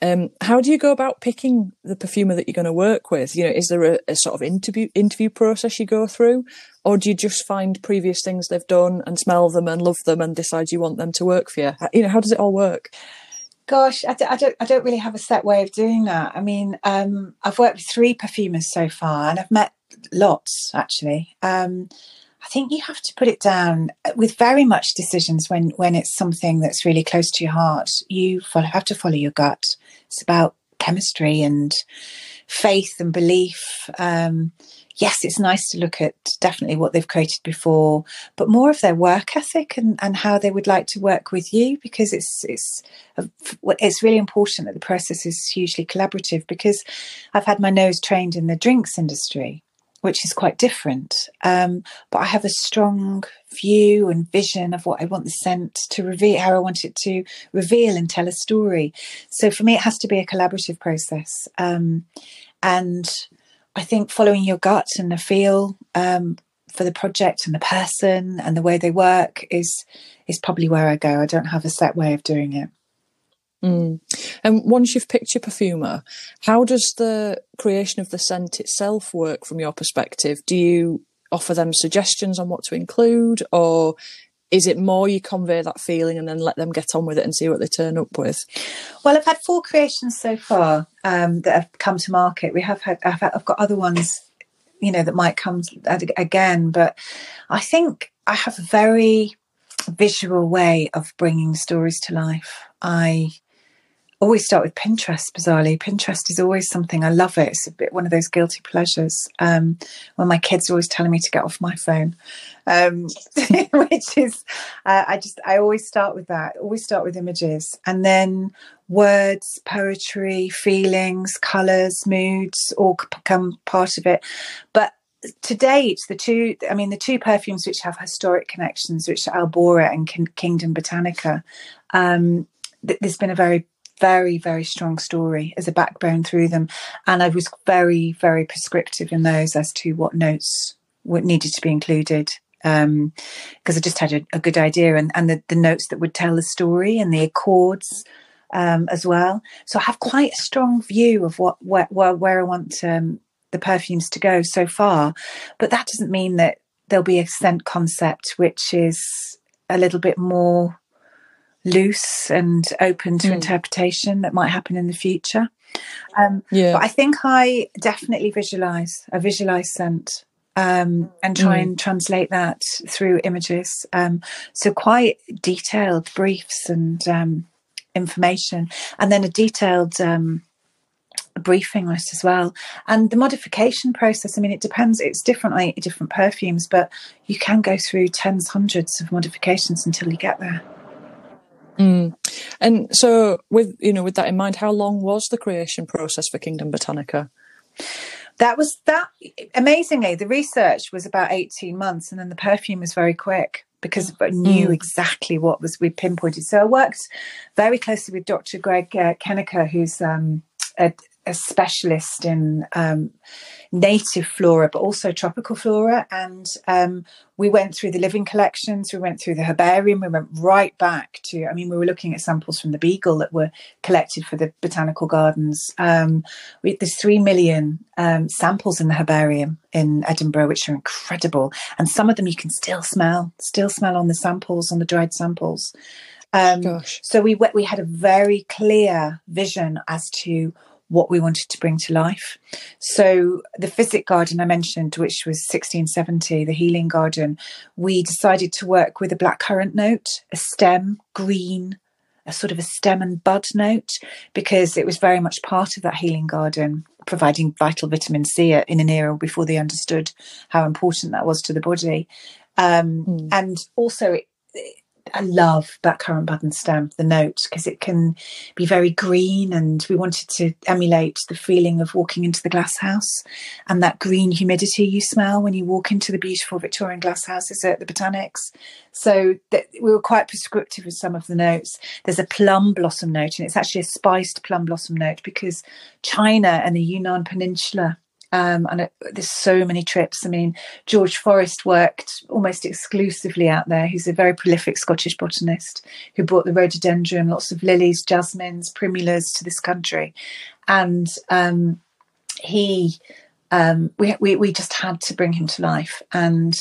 Um, 0.00 0.30
how 0.40 0.60
do 0.60 0.70
you 0.70 0.78
go 0.78 0.92
about 0.92 1.20
picking 1.20 1.72
the 1.82 1.96
perfumer 1.96 2.36
that 2.36 2.46
you're 2.46 2.54
going 2.54 2.66
to 2.66 2.72
work 2.72 3.10
with? 3.10 3.34
You 3.34 3.44
know, 3.44 3.50
is 3.50 3.66
there 3.66 3.82
a, 3.82 3.98
a, 4.06 4.14
sort 4.14 4.34
of 4.34 4.42
interview 4.42 4.88
interview 4.94 5.28
process 5.28 5.80
you 5.80 5.86
go 5.86 6.06
through, 6.06 6.44
or 6.84 6.98
do 6.98 7.08
you 7.08 7.16
just 7.16 7.46
find 7.46 7.82
previous 7.82 8.20
things 8.24 8.46
they've 8.46 8.66
done 8.68 9.02
and 9.06 9.18
smell 9.18 9.50
them 9.50 9.66
and 9.66 9.82
love 9.82 9.96
them 10.06 10.20
and 10.20 10.36
decide 10.36 10.70
you 10.70 10.80
want 10.80 10.98
them 10.98 11.10
to 11.12 11.24
work 11.24 11.50
for 11.50 11.60
you? 11.60 11.72
You 11.92 12.02
know, 12.02 12.08
how 12.08 12.20
does 12.20 12.30
it 12.30 12.38
all 12.38 12.52
work? 12.52 12.90
Gosh, 13.66 14.04
I, 14.04 14.14
d- 14.14 14.24
I 14.24 14.36
don't. 14.36 14.56
I 14.60 14.64
don't 14.64 14.84
really 14.84 14.98
have 14.98 15.14
a 15.14 15.18
set 15.18 15.44
way 15.44 15.62
of 15.62 15.72
doing 15.72 16.04
that. 16.04 16.32
I 16.34 16.40
mean, 16.40 16.78
um, 16.84 17.34
I've 17.42 17.58
worked 17.58 17.76
with 17.76 17.90
three 17.92 18.14
perfumers 18.14 18.72
so 18.72 18.88
far, 18.88 19.28
and 19.28 19.38
I've 19.38 19.50
met 19.50 19.72
lots 20.12 20.70
actually. 20.74 21.36
Um, 21.42 21.88
I 22.42 22.46
think 22.46 22.72
you 22.72 22.80
have 22.82 23.00
to 23.02 23.12
put 23.16 23.28
it 23.28 23.40
down 23.40 23.90
with 24.16 24.38
very 24.38 24.64
much 24.64 24.94
decisions 24.94 25.50
when 25.50 25.70
when 25.76 25.94
it's 25.94 26.16
something 26.16 26.60
that's 26.60 26.84
really 26.84 27.04
close 27.04 27.30
to 27.32 27.44
your 27.44 27.52
heart. 27.52 27.90
You 28.08 28.40
follow, 28.40 28.66
have 28.66 28.84
to 28.84 28.94
follow 28.94 29.16
your 29.16 29.32
gut. 29.32 29.64
It's 30.08 30.22
about 30.22 30.54
chemistry 30.78 31.42
and 31.42 31.72
faith 32.46 32.94
and 32.98 33.12
belief. 33.12 33.90
Um, 33.98 34.52
yes, 34.96 35.18
it's 35.22 35.38
nice 35.38 35.68
to 35.70 35.78
look 35.78 36.00
at 36.00 36.14
definitely 36.40 36.76
what 36.76 36.92
they've 36.92 37.06
created 37.06 37.40
before, 37.44 38.04
but 38.36 38.48
more 38.48 38.70
of 38.70 38.80
their 38.80 38.94
work 38.94 39.36
ethic 39.36 39.76
and, 39.76 39.98
and 40.02 40.16
how 40.16 40.38
they 40.38 40.50
would 40.50 40.66
like 40.66 40.86
to 40.88 41.00
work 41.00 41.30
with 41.30 41.52
you 41.52 41.78
because 41.82 42.12
it's 42.12 42.44
it's 42.48 42.82
it's 43.78 44.02
really 44.02 44.16
important 44.16 44.66
that 44.66 44.74
the 44.74 44.80
process 44.80 45.26
is 45.26 45.46
hugely 45.46 45.84
collaborative 45.84 46.46
because 46.46 46.82
I've 47.34 47.44
had 47.44 47.60
my 47.60 47.70
nose 47.70 48.00
trained 48.00 48.34
in 48.34 48.46
the 48.46 48.56
drinks 48.56 48.98
industry 48.98 49.62
which 50.00 50.24
is 50.24 50.32
quite 50.32 50.58
different. 50.58 51.14
Um, 51.42 51.82
but 52.10 52.18
I 52.18 52.24
have 52.26 52.44
a 52.44 52.50
strong 52.50 53.24
view 53.60 54.08
and 54.08 54.30
vision 54.30 54.74
of 54.74 54.86
what 54.86 55.02
I 55.02 55.06
want 55.06 55.24
the 55.24 55.30
scent 55.30 55.78
to 55.90 56.04
reveal, 56.04 56.38
how 56.38 56.54
I 56.54 56.58
want 56.58 56.84
it 56.84 56.94
to 57.04 57.24
reveal 57.52 57.96
and 57.96 58.08
tell 58.08 58.28
a 58.28 58.32
story. 58.32 58.92
So 59.30 59.50
for 59.50 59.64
me, 59.64 59.74
it 59.74 59.80
has 59.80 59.98
to 59.98 60.08
be 60.08 60.18
a 60.18 60.26
collaborative 60.26 60.78
process. 60.78 61.48
Um, 61.58 62.04
and 62.62 63.08
I 63.74 63.82
think 63.82 64.10
following 64.10 64.44
your 64.44 64.58
gut 64.58 64.86
and 64.98 65.10
the 65.10 65.16
feel 65.16 65.76
um, 65.94 66.38
for 66.72 66.84
the 66.84 66.92
project 66.92 67.42
and 67.46 67.54
the 67.54 67.60
person 67.60 68.40
and 68.40 68.56
the 68.56 68.62
way 68.62 68.78
they 68.78 68.90
work 68.90 69.46
is 69.50 69.84
is 70.26 70.38
probably 70.38 70.68
where 70.68 70.88
I 70.88 70.96
go. 70.96 71.20
I 71.20 71.26
don't 71.26 71.46
have 71.46 71.64
a 71.64 71.70
set 71.70 71.96
way 71.96 72.12
of 72.12 72.22
doing 72.22 72.52
it. 72.52 72.68
Mm. 73.62 74.00
And 74.44 74.62
once 74.64 74.94
you've 74.94 75.08
picked 75.08 75.34
your 75.34 75.40
perfumer, 75.40 76.02
how 76.42 76.64
does 76.64 76.94
the 76.96 77.40
creation 77.58 78.00
of 78.00 78.10
the 78.10 78.18
scent 78.18 78.60
itself 78.60 79.12
work 79.12 79.44
from 79.44 79.58
your 79.58 79.72
perspective? 79.72 80.38
Do 80.46 80.56
you 80.56 81.02
offer 81.32 81.54
them 81.54 81.72
suggestions 81.72 82.38
on 82.38 82.48
what 82.48 82.62
to 82.64 82.74
include, 82.74 83.42
or 83.52 83.96
is 84.50 84.66
it 84.66 84.78
more 84.78 85.08
you 85.08 85.20
convey 85.20 85.60
that 85.60 85.80
feeling 85.80 86.18
and 86.18 86.28
then 86.28 86.38
let 86.38 86.56
them 86.56 86.72
get 86.72 86.86
on 86.94 87.04
with 87.04 87.18
it 87.18 87.24
and 87.24 87.34
see 87.34 87.48
what 87.48 87.60
they 87.60 87.66
turn 87.66 87.98
up 87.98 88.16
with? 88.16 88.38
Well, 89.04 89.16
I've 89.16 89.24
had 89.24 89.38
four 89.44 89.60
creations 89.60 90.18
so 90.18 90.36
far 90.36 90.86
um, 91.04 91.42
that 91.42 91.54
have 91.54 91.72
come 91.78 91.98
to 91.98 92.12
market. 92.12 92.54
We 92.54 92.62
have 92.62 92.82
had 92.82 92.98
I've, 93.04 93.20
had, 93.20 93.32
I've 93.34 93.44
got 93.44 93.58
other 93.58 93.76
ones, 93.76 94.18
you 94.80 94.92
know, 94.92 95.02
that 95.02 95.14
might 95.14 95.36
come 95.36 95.62
again, 96.16 96.70
but 96.70 96.96
I 97.50 97.60
think 97.60 98.12
I 98.26 98.34
have 98.34 98.58
a 98.58 98.62
very 98.62 99.34
visual 99.88 100.48
way 100.48 100.90
of 100.94 101.12
bringing 101.16 101.54
stories 101.54 102.00
to 102.00 102.14
life. 102.14 102.62
I 102.80 103.30
always 104.20 104.44
start 104.44 104.64
with 104.64 104.74
Pinterest, 104.74 105.30
bizarrely. 105.32 105.78
Pinterest 105.78 106.28
is 106.28 106.40
always 106.40 106.68
something 106.68 107.04
I 107.04 107.10
love 107.10 107.38
it. 107.38 107.48
It's 107.48 107.66
a 107.68 107.72
bit 107.72 107.92
one 107.92 108.04
of 108.04 108.10
those 108.10 108.26
guilty 108.26 108.60
pleasures. 108.62 109.28
Um, 109.38 109.78
when 110.16 110.26
my 110.26 110.38
kids 110.38 110.68
are 110.68 110.72
always 110.72 110.88
telling 110.88 111.12
me 111.12 111.20
to 111.20 111.30
get 111.30 111.44
off 111.44 111.60
my 111.60 111.76
phone, 111.76 112.16
um, 112.66 113.06
which 113.72 114.18
is, 114.18 114.44
uh, 114.84 115.04
I 115.06 115.18
just, 115.18 115.40
I 115.46 115.58
always 115.58 115.86
start 115.86 116.16
with 116.16 116.26
that, 116.26 116.56
always 116.56 116.82
start 116.84 117.04
with 117.04 117.16
images 117.16 117.78
and 117.86 118.04
then 118.04 118.50
words, 118.88 119.60
poetry, 119.64 120.48
feelings, 120.48 121.34
colors, 121.40 122.04
moods 122.06 122.72
all 122.76 122.96
become 123.10 123.58
part 123.66 123.98
of 123.98 124.06
it. 124.06 124.24
But 124.72 124.94
to 125.42 125.54
date, 125.54 126.00
the 126.08 126.16
two, 126.16 126.56
I 126.68 126.74
mean, 126.74 126.90
the 126.90 126.96
two 126.96 127.20
perfumes 127.20 127.66
which 127.66 127.80
have 127.80 127.98
historic 127.98 128.48
connections, 128.48 129.06
which 129.06 129.28
are 129.28 129.46
Albora 129.46 129.92
and 129.92 130.34
Kingdom 130.36 130.74
Botanica, 130.74 131.44
um, 131.92 132.48
there's 132.82 133.16
been 133.16 133.30
a 133.30 133.34
very 133.34 133.66
very, 134.00 134.38
very 134.38 134.64
strong 134.64 134.98
story 134.98 135.54
as 135.56 135.68
a 135.68 135.72
backbone 135.72 136.24
through 136.24 136.48
them. 136.48 136.68
And 137.06 137.22
I 137.22 137.28
was 137.28 137.48
very, 137.66 138.12
very 138.12 138.44
prescriptive 138.44 139.12
in 139.12 139.22
those 139.22 139.56
as 139.56 139.72
to 139.74 139.92
what 139.92 140.14
notes 140.14 140.74
what 141.02 141.24
needed 141.24 141.52
to 141.54 141.60
be 141.60 141.70
included. 141.70 142.30
because 142.62 142.84
um, 142.84 143.12
I 143.66 143.80
just 143.80 143.98
had 143.98 144.12
a, 144.12 144.26
a, 144.32 144.38
good 144.38 144.58
idea 144.58 144.96
and, 144.96 145.10
and 145.14 145.30
the, 145.30 145.42
the 145.48 145.56
notes 145.56 145.88
that 145.88 146.00
would 146.00 146.12
tell 146.12 146.36
the 146.36 146.42
story 146.42 146.98
and 146.98 147.12
the 147.14 147.22
accords 147.22 148.04
um, 148.52 148.88
as 148.90 149.06
well. 149.06 149.42
So 149.66 149.78
I 149.78 149.82
have 149.82 150.00
quite 150.00 150.32
a 150.32 150.42
strong 150.42 150.82
view 150.82 151.24
of 151.24 151.38
what 151.38 151.56
where, 151.60 151.86
where, 151.90 152.14
where 152.14 152.40
I 152.40 152.42
want 152.42 152.82
um, 152.82 153.20
the 153.52 153.58
perfumes 153.58 154.10
to 154.10 154.18
go 154.18 154.42
so 154.42 154.66
far. 154.66 155.14
But 155.58 155.70
that 155.70 155.86
doesn't 155.86 156.10
mean 156.10 156.36
that 156.36 156.58
there'll 156.88 157.02
be 157.02 157.18
a 157.18 157.26
scent 157.26 157.64
concept 157.64 158.34
which 158.36 158.72
is 158.72 159.38
a 159.68 159.78
little 159.78 160.00
bit 160.00 160.18
more 160.18 160.80
loose 161.68 162.30
and 162.30 162.64
open 162.80 163.18
to 163.18 163.28
mm. 163.28 163.34
interpretation 163.34 164.22
that 164.22 164.34
might 164.34 164.48
happen 164.48 164.76
in 164.76 164.86
the 164.86 164.92
future. 164.92 165.48
Um, 166.16 166.42
yeah. 166.50 166.72
But 166.72 166.82
I 166.82 166.88
think 166.88 167.16
I 167.24 167.68
definitely 167.80 168.30
visualize, 168.30 169.04
I 169.12 169.18
visualize 169.18 169.72
scent 169.72 170.24
um, 170.56 171.10
and 171.22 171.36
try 171.36 171.58
mm. 171.58 171.62
and 171.62 171.78
translate 171.78 172.30
that 172.30 172.62
through 172.88 173.20
images. 173.22 173.86
Um, 173.92 174.22
so 174.52 174.72
quite 174.72 175.18
detailed 175.40 176.12
briefs 176.14 176.68
and 176.68 177.06
um, 177.06 177.46
information, 177.94 178.68
and 178.98 179.12
then 179.12 179.24
a 179.24 179.28
detailed 179.28 180.00
um, 180.00 180.42
briefing 181.38 181.86
list 181.86 182.12
as 182.12 182.24
well. 182.24 182.54
And 182.88 183.10
the 183.10 183.16
modification 183.16 183.92
process, 183.92 184.36
I 184.36 184.40
mean, 184.40 184.50
it 184.50 184.60
depends. 184.60 185.00
It's 185.00 185.22
different 185.22 185.54
like 185.54 185.76
different 185.76 186.10
perfumes, 186.10 186.66
but 186.66 186.90
you 187.26 187.38
can 187.38 187.60
go 187.60 187.76
through 187.76 188.08
tens, 188.08 188.48
hundreds 188.48 189.00
of 189.00 189.12
modifications 189.12 189.86
until 189.86 190.10
you 190.10 190.16
get 190.16 190.40
there. 190.40 190.62
Mm. 191.78 192.14
And 192.60 192.88
so, 192.94 193.38
with 193.50 193.76
you 193.78 193.92
know, 193.92 194.02
with 194.02 194.16
that 194.16 194.28
in 194.28 194.36
mind, 194.36 194.56
how 194.56 194.70
long 194.70 195.00
was 195.00 195.28
the 195.30 195.38
creation 195.38 195.86
process 195.86 196.28
for 196.28 196.38
Kingdom 196.38 196.72
Botanica? 196.72 197.30
That 198.38 198.56
was 198.56 198.78
that 198.86 199.08
amazingly. 199.54 200.14
The 200.14 200.26
research 200.26 200.92
was 200.92 201.06
about 201.06 201.32
eighteen 201.32 201.76
months, 201.76 202.10
and 202.10 202.18
then 202.18 202.28
the 202.28 202.36
perfume 202.36 202.80
was 202.80 202.94
very 202.94 203.14
quick 203.14 203.64
because 203.80 204.12
I 204.20 204.30
knew 204.30 204.68
mm. 204.68 204.74
exactly 204.74 205.38
what 205.38 205.60
was 205.60 205.78
we 205.80 205.90
pinpointed. 205.90 206.44
So 206.44 206.58
I 206.58 206.64
worked 206.64 207.08
very 207.56 207.78
closely 207.78 208.18
with 208.18 208.26
Dr. 208.26 208.58
Greg 208.58 208.94
uh, 208.96 209.14
Kenicer, 209.14 209.68
who's 209.68 210.00
um, 210.00 210.42
a, 210.78 210.92
a 211.28 211.34
specialist 211.34 212.24
in 212.24 212.66
um, 212.74 213.10
native 213.70 214.26
flora, 214.26 214.68
but 214.72 214.80
also 214.80 215.12
tropical 215.12 215.54
flora. 215.54 216.06
And 216.10 216.46
um, 216.66 217.04
we 217.36 217.50
went 217.50 217.74
through 217.74 217.90
the 217.90 217.98
living 217.98 218.24
collections, 218.24 218.90
we 218.92 218.98
went 218.98 219.20
through 219.20 219.34
the 219.34 219.44
herbarium, 219.44 220.00
we 220.00 220.08
went 220.08 220.28
right 220.32 220.76
back 220.78 221.20
to, 221.24 221.46
I 221.46 221.52
mean, 221.52 221.68
we 221.68 221.76
were 221.76 221.84
looking 221.86 222.14
at 222.14 222.20
samples 222.20 222.58
from 222.58 222.72
the 222.72 222.78
Beagle 222.78 223.18
that 223.18 223.32
were 223.32 223.50
collected 223.82 224.24
for 224.24 224.36
the 224.36 224.52
botanical 224.60 225.06
gardens. 225.06 225.72
Um, 225.76 226.24
we, 226.62 226.76
there's 226.76 227.00
three 227.00 227.18
million 227.18 227.78
um, 227.98 228.28
samples 228.28 228.80
in 228.80 228.88
the 228.88 228.94
herbarium 228.94 229.58
in 229.72 230.04
Edinburgh, 230.08 230.48
which 230.48 230.68
are 230.68 230.74
incredible. 230.74 231.52
And 231.78 231.88
some 231.88 232.08
of 232.08 232.16
them 232.16 232.26
you 232.26 232.36
can 232.36 232.50
still 232.50 232.82
smell, 232.82 233.32
still 233.40 233.68
smell 233.68 233.96
on 233.96 234.08
the 234.08 234.14
samples, 234.14 234.72
on 234.72 234.78
the 234.78 234.84
dried 234.84 235.12
samples. 235.12 235.74
Um, 236.32 236.82
so 237.02 237.22
we 237.22 237.36
we 237.54 237.64
had 237.64 237.78
a 237.78 237.84
very 237.84 238.44
clear 238.50 239.22
vision 239.28 239.80
as 239.88 240.10
to 240.10 240.52
what 240.88 241.10
we 241.10 241.20
wanted 241.20 241.48
to 241.48 241.58
bring 241.58 241.78
to 241.78 241.92
life. 241.92 242.38
So 242.78 243.42
the 243.58 243.68
Physic 243.68 244.06
Garden 244.06 244.40
I 244.40 244.44
mentioned, 244.44 244.96
which 244.96 245.24
was 245.26 245.46
1670, 245.48 246.44
the 246.44 246.52
Healing 246.52 246.88
Garden, 246.88 247.38
we 247.76 248.02
decided 248.02 248.52
to 248.54 248.66
work 248.66 249.00
with 249.00 249.12
a 249.12 249.16
blackcurrant 249.16 249.74
note, 249.74 250.06
a 250.32 250.36
stem, 250.36 251.00
green, 251.14 251.78
a 252.26 252.32
sort 252.32 252.52
of 252.52 252.58
a 252.58 252.62
stem 252.62 253.02
and 253.02 253.22
bud 253.22 253.44
note, 253.54 253.90
because 254.34 254.76
it 254.76 254.86
was 254.86 254.98
very 254.98 255.20
much 255.20 255.36
part 255.42 255.76
of 255.76 255.82
that 255.82 255.96
Healing 255.96 256.26
Garden, 256.26 256.84
providing 257.06 257.54
vital 257.58 257.88
vitamin 257.88 258.24
C 258.24 258.52
in 258.52 258.80
an 258.80 258.90
era 258.90 259.16
before 259.16 259.46
they 259.46 259.56
understood 259.56 260.12
how 260.48 260.66
important 260.66 261.12
that 261.12 261.26
was 261.26 261.40
to 261.42 261.52
the 261.52 261.60
body. 261.60 262.06
Um, 262.56 263.04
mm. 263.06 263.28
And 263.32 263.56
also, 263.76 264.12
it, 264.12 264.26
I 265.14 265.20
love 265.20 265.78
blackcurrant 265.82 266.26
bud 266.26 266.42
and 266.42 266.54
stem, 266.54 266.90
the 266.96 267.04
note, 267.04 267.40
because 267.48 267.66
it 267.66 267.80
can 267.80 268.16
be 268.54 268.66
very 268.66 268.90
green. 268.90 269.52
And 269.52 269.84
we 269.88 269.96
wanted 269.96 270.28
to 270.36 270.52
emulate 270.66 271.18
the 271.28 271.34
feeling 271.34 271.80
of 271.80 271.94
walking 271.94 272.24
into 272.24 272.42
the 272.42 272.48
glass 272.48 272.76
house 272.78 273.22
and 273.68 273.82
that 273.82 273.98
green 273.98 274.30
humidity 274.30 274.86
you 274.86 275.00
smell 275.00 275.42
when 275.42 275.54
you 275.54 275.64
walk 275.64 275.90
into 275.90 276.12
the 276.12 276.18
beautiful 276.18 276.58
Victorian 276.58 277.00
glass 277.00 277.24
houses 277.26 277.64
at 277.64 277.80
the 277.80 277.86
Botanics. 277.86 278.52
So 278.92 279.36
that 279.50 279.66
we 279.80 279.90
were 279.90 280.00
quite 280.00 280.28
prescriptive 280.28 280.84
with 280.84 280.94
some 280.94 281.14
of 281.14 281.26
the 281.26 281.34
notes. 281.36 281.78
There's 282.04 282.18
a 282.18 282.24
plum 282.24 282.74
blossom 282.74 283.12
note, 283.12 283.38
and 283.38 283.46
it's 283.46 283.56
actually 283.56 283.82
a 283.82 283.84
spiced 283.84 284.42
plum 284.42 284.64
blossom 284.64 284.96
note 284.96 285.22
because 285.22 285.62
China 286.02 286.62
and 286.64 286.74
the 286.74 286.82
Yunnan 286.82 287.24
Peninsula 287.24 287.98
um, 288.32 288.66
and 288.70 288.82
it, 288.82 288.92
there's 289.12 289.30
so 289.30 289.64
many 289.64 289.82
trips. 289.82 290.26
I 290.26 290.28
mean, 290.28 290.54
George 290.86 291.16
Forrest 291.16 291.64
worked 291.64 292.24
almost 292.28 292.64
exclusively 292.64 293.48
out 293.48 293.68
there. 293.68 293.86
He's 293.86 294.06
a 294.06 294.12
very 294.12 294.34
prolific 294.34 294.76
Scottish 294.76 295.16
botanist 295.16 295.86
who 296.14 296.24
brought 296.24 296.44
the 296.44 296.52
rhododendron, 296.52 297.28
lots 297.28 297.50
of 297.50 297.62
lilies, 297.62 298.02
jasmines, 298.02 298.70
primulas 298.72 299.32
to 299.32 299.44
this 299.44 299.60
country. 299.60 300.14
And 300.66 301.06
um, 301.30 301.80
he, 302.42 302.96
um, 303.50 303.90
we, 303.98 304.14
we, 304.20 304.36
we 304.36 304.52
just 304.52 304.74
had 304.74 305.00
to 305.02 305.14
bring 305.14 305.32
him 305.32 305.46
to 305.46 305.62
life. 305.62 306.02
And 306.12 306.54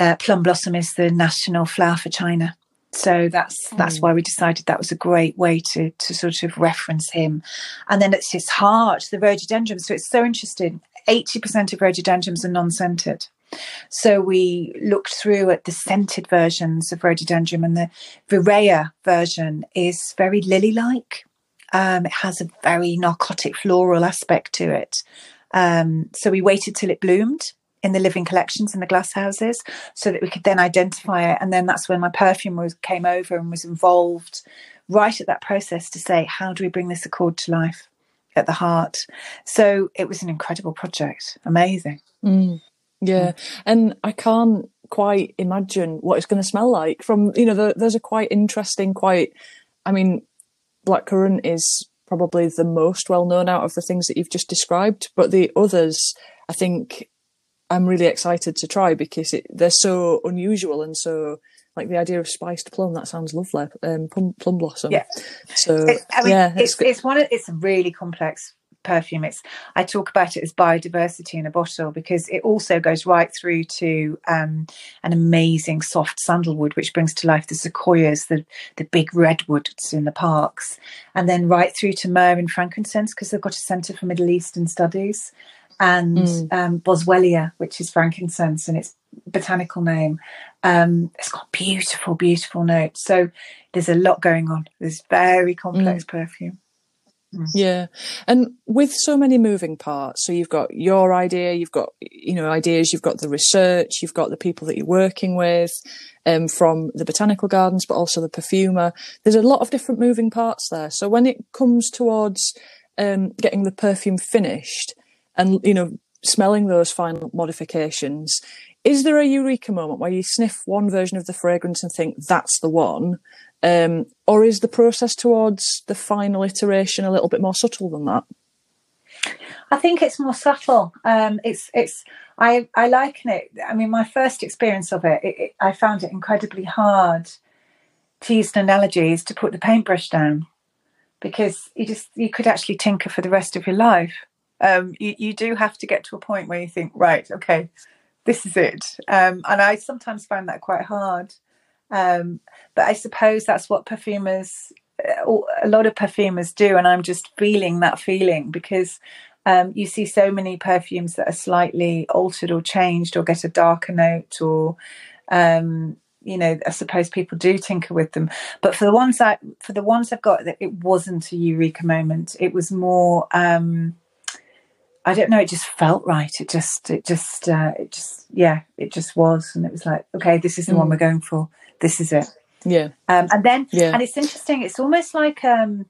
uh, 0.00 0.16
plum 0.16 0.42
blossom 0.42 0.74
is 0.74 0.94
the 0.94 1.10
national 1.10 1.66
flower 1.66 1.96
for 1.96 2.08
China. 2.08 2.56
So 2.94 3.28
that's 3.28 3.68
that's 3.70 3.98
mm. 3.98 4.02
why 4.02 4.12
we 4.12 4.22
decided 4.22 4.66
that 4.66 4.78
was 4.78 4.92
a 4.92 4.96
great 4.96 5.36
way 5.36 5.60
to 5.72 5.90
to 5.90 6.14
sort 6.14 6.42
of 6.42 6.56
reference 6.56 7.10
him. 7.10 7.42
And 7.88 8.00
then 8.00 8.14
it's 8.14 8.32
his 8.32 8.48
heart, 8.48 9.04
the 9.10 9.18
rhododendron. 9.18 9.80
So 9.80 9.94
it's 9.94 10.08
so 10.08 10.24
interesting. 10.24 10.80
Eighty 11.08 11.40
percent 11.40 11.72
of 11.72 11.80
rhododendrons 11.80 12.44
are 12.44 12.50
non-scented. 12.50 13.28
So 13.90 14.20
we 14.20 14.74
looked 14.82 15.14
through 15.14 15.50
at 15.50 15.64
the 15.64 15.72
scented 15.72 16.26
versions 16.28 16.92
of 16.92 17.04
rhododendron, 17.04 17.64
and 17.64 17.76
the 17.76 17.90
Vireya 18.28 18.92
version 19.04 19.64
is 19.74 20.14
very 20.16 20.40
lily-like. 20.40 21.24
Um, 21.72 22.06
it 22.06 22.12
has 22.22 22.40
a 22.40 22.48
very 22.62 22.96
narcotic 22.96 23.56
floral 23.56 24.04
aspect 24.04 24.52
to 24.54 24.72
it. 24.72 25.02
Um, 25.52 26.10
so 26.14 26.30
we 26.30 26.40
waited 26.40 26.74
till 26.74 26.90
it 26.90 27.00
bloomed 27.00 27.52
in 27.84 27.92
the 27.92 28.00
living 28.00 28.24
collections 28.24 28.74
in 28.74 28.80
the 28.80 28.86
glass 28.86 29.12
houses 29.12 29.62
so 29.92 30.10
that 30.10 30.22
we 30.22 30.30
could 30.30 30.42
then 30.42 30.58
identify 30.58 31.30
it. 31.30 31.38
And 31.40 31.52
then 31.52 31.66
that's 31.66 31.88
when 31.88 32.00
my 32.00 32.08
perfume 32.08 32.56
was 32.56 32.74
came 32.74 33.04
over 33.04 33.36
and 33.36 33.50
was 33.50 33.64
involved 33.64 34.40
right 34.88 35.20
at 35.20 35.26
that 35.26 35.42
process 35.42 35.90
to 35.90 35.98
say, 35.98 36.24
how 36.24 36.54
do 36.54 36.64
we 36.64 36.70
bring 36.70 36.88
this 36.88 37.04
accord 37.04 37.36
to 37.36 37.52
life 37.52 37.86
at 38.34 38.46
the 38.46 38.52
heart? 38.52 38.96
So 39.44 39.90
it 39.94 40.08
was 40.08 40.22
an 40.22 40.30
incredible 40.30 40.72
project. 40.72 41.36
Amazing. 41.44 42.00
Mm. 42.24 42.62
Yeah. 43.02 43.32
And 43.66 43.96
I 44.02 44.12
can't 44.12 44.70
quite 44.88 45.34
imagine 45.36 45.98
what 45.98 46.16
it's 46.16 46.26
going 46.26 46.40
to 46.40 46.48
smell 46.48 46.70
like 46.70 47.02
from, 47.02 47.32
you 47.36 47.44
know, 47.44 47.54
the, 47.54 47.74
there's 47.76 47.94
a 47.94 48.00
quite 48.00 48.28
interesting, 48.30 48.94
quite, 48.94 49.34
I 49.84 49.92
mean, 49.92 50.22
blackcurrant 50.86 51.40
is 51.44 51.86
probably 52.06 52.48
the 52.48 52.64
most 52.64 53.10
well 53.10 53.26
known 53.26 53.48
out 53.50 53.64
of 53.64 53.74
the 53.74 53.82
things 53.82 54.06
that 54.06 54.16
you've 54.16 54.30
just 54.30 54.48
described, 54.48 55.10
but 55.16 55.30
the 55.30 55.50
others, 55.54 56.14
I 56.48 56.54
think 56.54 57.08
I'm 57.70 57.86
really 57.86 58.06
excited 58.06 58.56
to 58.56 58.68
try 58.68 58.94
because 58.94 59.32
it, 59.32 59.46
they're 59.50 59.70
so 59.70 60.20
unusual 60.24 60.82
and 60.82 60.96
so 60.96 61.38
like 61.76 61.88
the 61.88 61.98
idea 61.98 62.20
of 62.20 62.28
spiced 62.28 62.72
plum 62.72 62.94
that 62.94 63.08
sounds 63.08 63.34
lovely 63.34 63.66
um 63.82 64.08
plum, 64.10 64.34
plum 64.38 64.58
blossom. 64.58 64.92
Yeah. 64.92 65.04
So 65.54 65.86
it, 65.86 66.02
I 66.12 66.22
mean, 66.22 66.30
yeah 66.30 66.52
it's, 66.56 66.74
it's, 66.74 66.82
it's 66.82 67.04
one 67.04 67.16
of 67.16 67.26
it's 67.30 67.48
a 67.48 67.54
really 67.54 67.90
complex 67.90 68.54
perfume. 68.84 69.24
It's 69.24 69.42
I 69.74 69.82
talk 69.82 70.10
about 70.10 70.36
it 70.36 70.44
as 70.44 70.52
biodiversity 70.52 71.34
in 71.34 71.46
a 71.46 71.50
bottle 71.50 71.90
because 71.90 72.28
it 72.28 72.42
also 72.42 72.78
goes 72.78 73.04
right 73.04 73.30
through 73.40 73.64
to 73.78 74.18
um, 74.28 74.68
an 75.02 75.12
amazing 75.12 75.82
soft 75.82 76.20
sandalwood, 76.20 76.76
which 76.76 76.92
brings 76.92 77.12
to 77.14 77.26
life 77.26 77.48
the 77.48 77.56
sequoias, 77.56 78.26
the 78.26 78.44
the 78.76 78.84
big 78.84 79.12
redwoods 79.14 79.92
in 79.92 80.04
the 80.04 80.12
parks, 80.12 80.78
and 81.16 81.28
then 81.28 81.48
right 81.48 81.72
through 81.76 81.94
to 81.94 82.08
myrrh 82.08 82.38
and 82.38 82.50
frankincense 82.50 83.12
because 83.12 83.30
they've 83.30 83.40
got 83.40 83.56
a 83.56 83.58
centre 83.58 83.94
for 83.94 84.06
Middle 84.06 84.30
Eastern 84.30 84.68
studies, 84.68 85.32
and 85.80 86.18
mm. 86.18 86.52
um, 86.52 86.80
boswellia, 86.80 87.52
which 87.58 87.80
is 87.80 87.90
frankincense 87.90 88.68
and 88.68 88.76
its 88.76 88.94
botanical 89.26 89.82
name. 89.82 90.18
Um, 90.62 91.10
it's 91.18 91.30
got 91.30 91.50
beautiful, 91.52 92.14
beautiful 92.14 92.64
notes. 92.64 93.04
So 93.04 93.30
there's 93.72 93.88
a 93.88 93.94
lot 93.94 94.22
going 94.22 94.50
on. 94.50 94.66
There's 94.80 95.02
very 95.10 95.54
complex 95.54 96.04
mm. 96.04 96.08
perfume. 96.08 96.58
Mm. 97.34 97.46
Yeah. 97.54 97.86
And 98.26 98.54
with 98.66 98.92
so 98.94 99.16
many 99.16 99.38
moving 99.38 99.76
parts, 99.76 100.24
so 100.24 100.32
you've 100.32 100.48
got 100.48 100.72
your 100.72 101.12
idea, 101.12 101.54
you've 101.54 101.72
got, 101.72 101.90
you 102.00 102.34
know, 102.34 102.50
ideas, 102.50 102.92
you've 102.92 103.02
got 103.02 103.18
the 103.18 103.28
research, 103.28 103.98
you've 104.00 104.14
got 104.14 104.30
the 104.30 104.36
people 104.36 104.66
that 104.68 104.76
you're 104.76 104.86
working 104.86 105.36
with, 105.36 105.72
um, 106.26 106.48
from 106.48 106.90
the 106.94 107.04
botanical 107.04 107.48
gardens, 107.48 107.84
but 107.86 107.96
also 107.96 108.20
the 108.20 108.28
perfumer. 108.28 108.92
There's 109.24 109.34
a 109.34 109.42
lot 109.42 109.60
of 109.60 109.70
different 109.70 110.00
moving 110.00 110.30
parts 110.30 110.68
there. 110.70 110.90
So 110.90 111.08
when 111.08 111.26
it 111.26 111.44
comes 111.52 111.90
towards, 111.90 112.54
um, 112.96 113.30
getting 113.40 113.64
the 113.64 113.72
perfume 113.72 114.18
finished 114.18 114.94
and, 115.36 115.60
you 115.62 115.74
know, 115.74 115.98
smelling 116.22 116.66
those 116.66 116.90
final 116.90 117.30
modifications, 117.34 118.40
is 118.82 119.02
there 119.02 119.18
a 119.18 119.26
eureka 119.26 119.72
moment 119.72 119.98
where 119.98 120.10
you 120.10 120.22
sniff 120.22 120.62
one 120.66 120.90
version 120.90 121.16
of 121.16 121.26
the 121.26 121.32
fragrance 121.32 121.82
and 121.82 121.92
think 121.92 122.16
that's 122.26 122.60
the 122.60 122.68
one? 122.68 123.18
Um, 123.62 124.06
or 124.26 124.44
is 124.44 124.60
the 124.60 124.68
process 124.68 125.14
towards 125.14 125.82
the 125.86 125.94
final 125.94 126.42
iteration 126.42 127.04
a 127.04 127.10
little 127.10 127.28
bit 127.28 127.40
more 127.40 127.54
subtle 127.54 127.88
than 127.88 128.04
that? 128.04 128.24
I 129.70 129.76
think 129.76 130.02
it's 130.02 130.20
more 130.20 130.34
subtle. 130.34 130.92
Um, 131.04 131.40
it's 131.44 131.70
it's 131.72 132.04
I 132.36 132.68
I 132.76 132.88
liken 132.88 133.30
it. 133.30 133.50
I 133.66 133.74
mean, 133.74 133.90
my 133.90 134.04
first 134.04 134.42
experience 134.42 134.92
of 134.92 135.04
it, 135.04 135.20
it, 135.22 135.36
it, 135.38 135.54
I 135.60 135.72
found 135.72 136.02
it 136.02 136.12
incredibly 136.12 136.64
hard 136.64 137.30
to 138.20 138.34
use 138.34 138.54
an 138.54 138.60
analogy 138.60 139.12
is 139.12 139.24
to 139.24 139.34
put 139.34 139.52
the 139.52 139.58
paintbrush 139.58 140.08
down 140.08 140.46
because 141.20 141.70
you 141.74 141.86
just 141.86 142.10
you 142.14 142.28
could 142.28 142.46
actually 142.46 142.76
tinker 142.76 143.08
for 143.08 143.22
the 143.22 143.30
rest 143.30 143.56
of 143.56 143.66
your 143.66 143.76
life. 143.76 144.14
Um, 144.64 144.94
you 144.98 145.14
you 145.18 145.32
do 145.34 145.54
have 145.54 145.76
to 145.78 145.86
get 145.86 146.04
to 146.04 146.16
a 146.16 146.20
point 146.20 146.48
where 146.48 146.60
you 146.60 146.68
think, 146.68 146.92
right, 146.94 147.30
okay, 147.30 147.68
this 148.24 148.46
is 148.46 148.56
it. 148.56 148.84
Um, 149.08 149.42
and 149.48 149.60
I 149.60 149.76
sometimes 149.76 150.26
find 150.26 150.48
that 150.48 150.60
quite 150.60 150.84
hard. 150.84 151.34
Um, 151.90 152.40
but 152.74 152.86
I 152.86 152.94
suppose 152.94 153.44
that's 153.44 153.68
what 153.68 153.86
perfumers, 153.86 154.72
uh, 155.06 155.36
a 155.62 155.68
lot 155.68 155.86
of 155.86 155.94
perfumers 155.94 156.52
do, 156.52 156.76
and 156.76 156.88
I'm 156.88 157.02
just 157.02 157.36
feeling 157.36 157.80
that 157.80 158.00
feeling 158.00 158.50
because 158.50 159.00
um, 159.46 159.72
you 159.74 159.86
see 159.86 160.06
so 160.06 160.30
many 160.30 160.56
perfumes 160.56 161.14
that 161.16 161.28
are 161.28 161.32
slightly 161.32 162.06
altered 162.08 162.50
or 162.50 162.62
changed 162.62 163.16
or 163.16 163.22
get 163.22 163.44
a 163.44 163.48
darker 163.48 163.92
note 163.92 164.40
or 164.40 164.76
um, 165.30 165.96
you 166.24 166.38
know 166.38 166.58
i 166.66 166.70
suppose 166.70 167.10
people 167.10 167.36
do 167.36 167.58
tinker 167.58 167.92
with 167.92 168.12
them 168.12 168.30
but 168.62 168.74
for 168.74 168.86
the 168.86 168.92
ones 168.92 169.18
that 169.18 169.40
for 169.60 169.74
the 169.74 169.82
ones 169.82 170.10
i've 170.10 170.22
got 170.22 170.44
that 170.44 170.56
it 170.58 170.72
wasn't 170.72 171.30
a 171.32 171.36
eureka 171.36 171.84
moment 171.84 172.34
it 172.40 172.54
was 172.54 172.72
more 172.72 173.28
um 173.32 173.94
i 175.04 175.14
don't 175.14 175.30
know 175.30 175.40
it 175.40 175.48
just 175.48 175.66
felt 175.66 176.04
right 176.06 176.32
it 176.40 176.48
just 176.48 176.90
it 176.90 177.04
just 177.04 177.48
uh, 177.48 177.72
it 177.78 177.90
just 177.90 178.26
yeah 178.32 178.62
it 178.76 178.92
just 178.92 179.16
was 179.16 179.52
and 179.54 179.64
it 179.64 179.72
was 179.72 179.86
like 179.86 180.06
okay 180.14 180.38
this 180.38 180.58
is 180.58 180.66
the 180.66 180.72
mm. 180.72 180.78
one 180.78 180.88
we're 180.88 180.96
going 180.96 181.20
for 181.20 181.48
this 181.80 182.00
is 182.00 182.12
it 182.12 182.26
yeah. 182.64 182.88
Um, 183.08 183.28
and 183.30 183.44
then, 183.44 183.68
yeah. 183.72 183.92
and 183.92 184.02
it's 184.02 184.16
interesting, 184.16 184.62
it's 184.62 184.78
almost 184.78 185.14
like 185.14 185.44
um, 185.44 185.86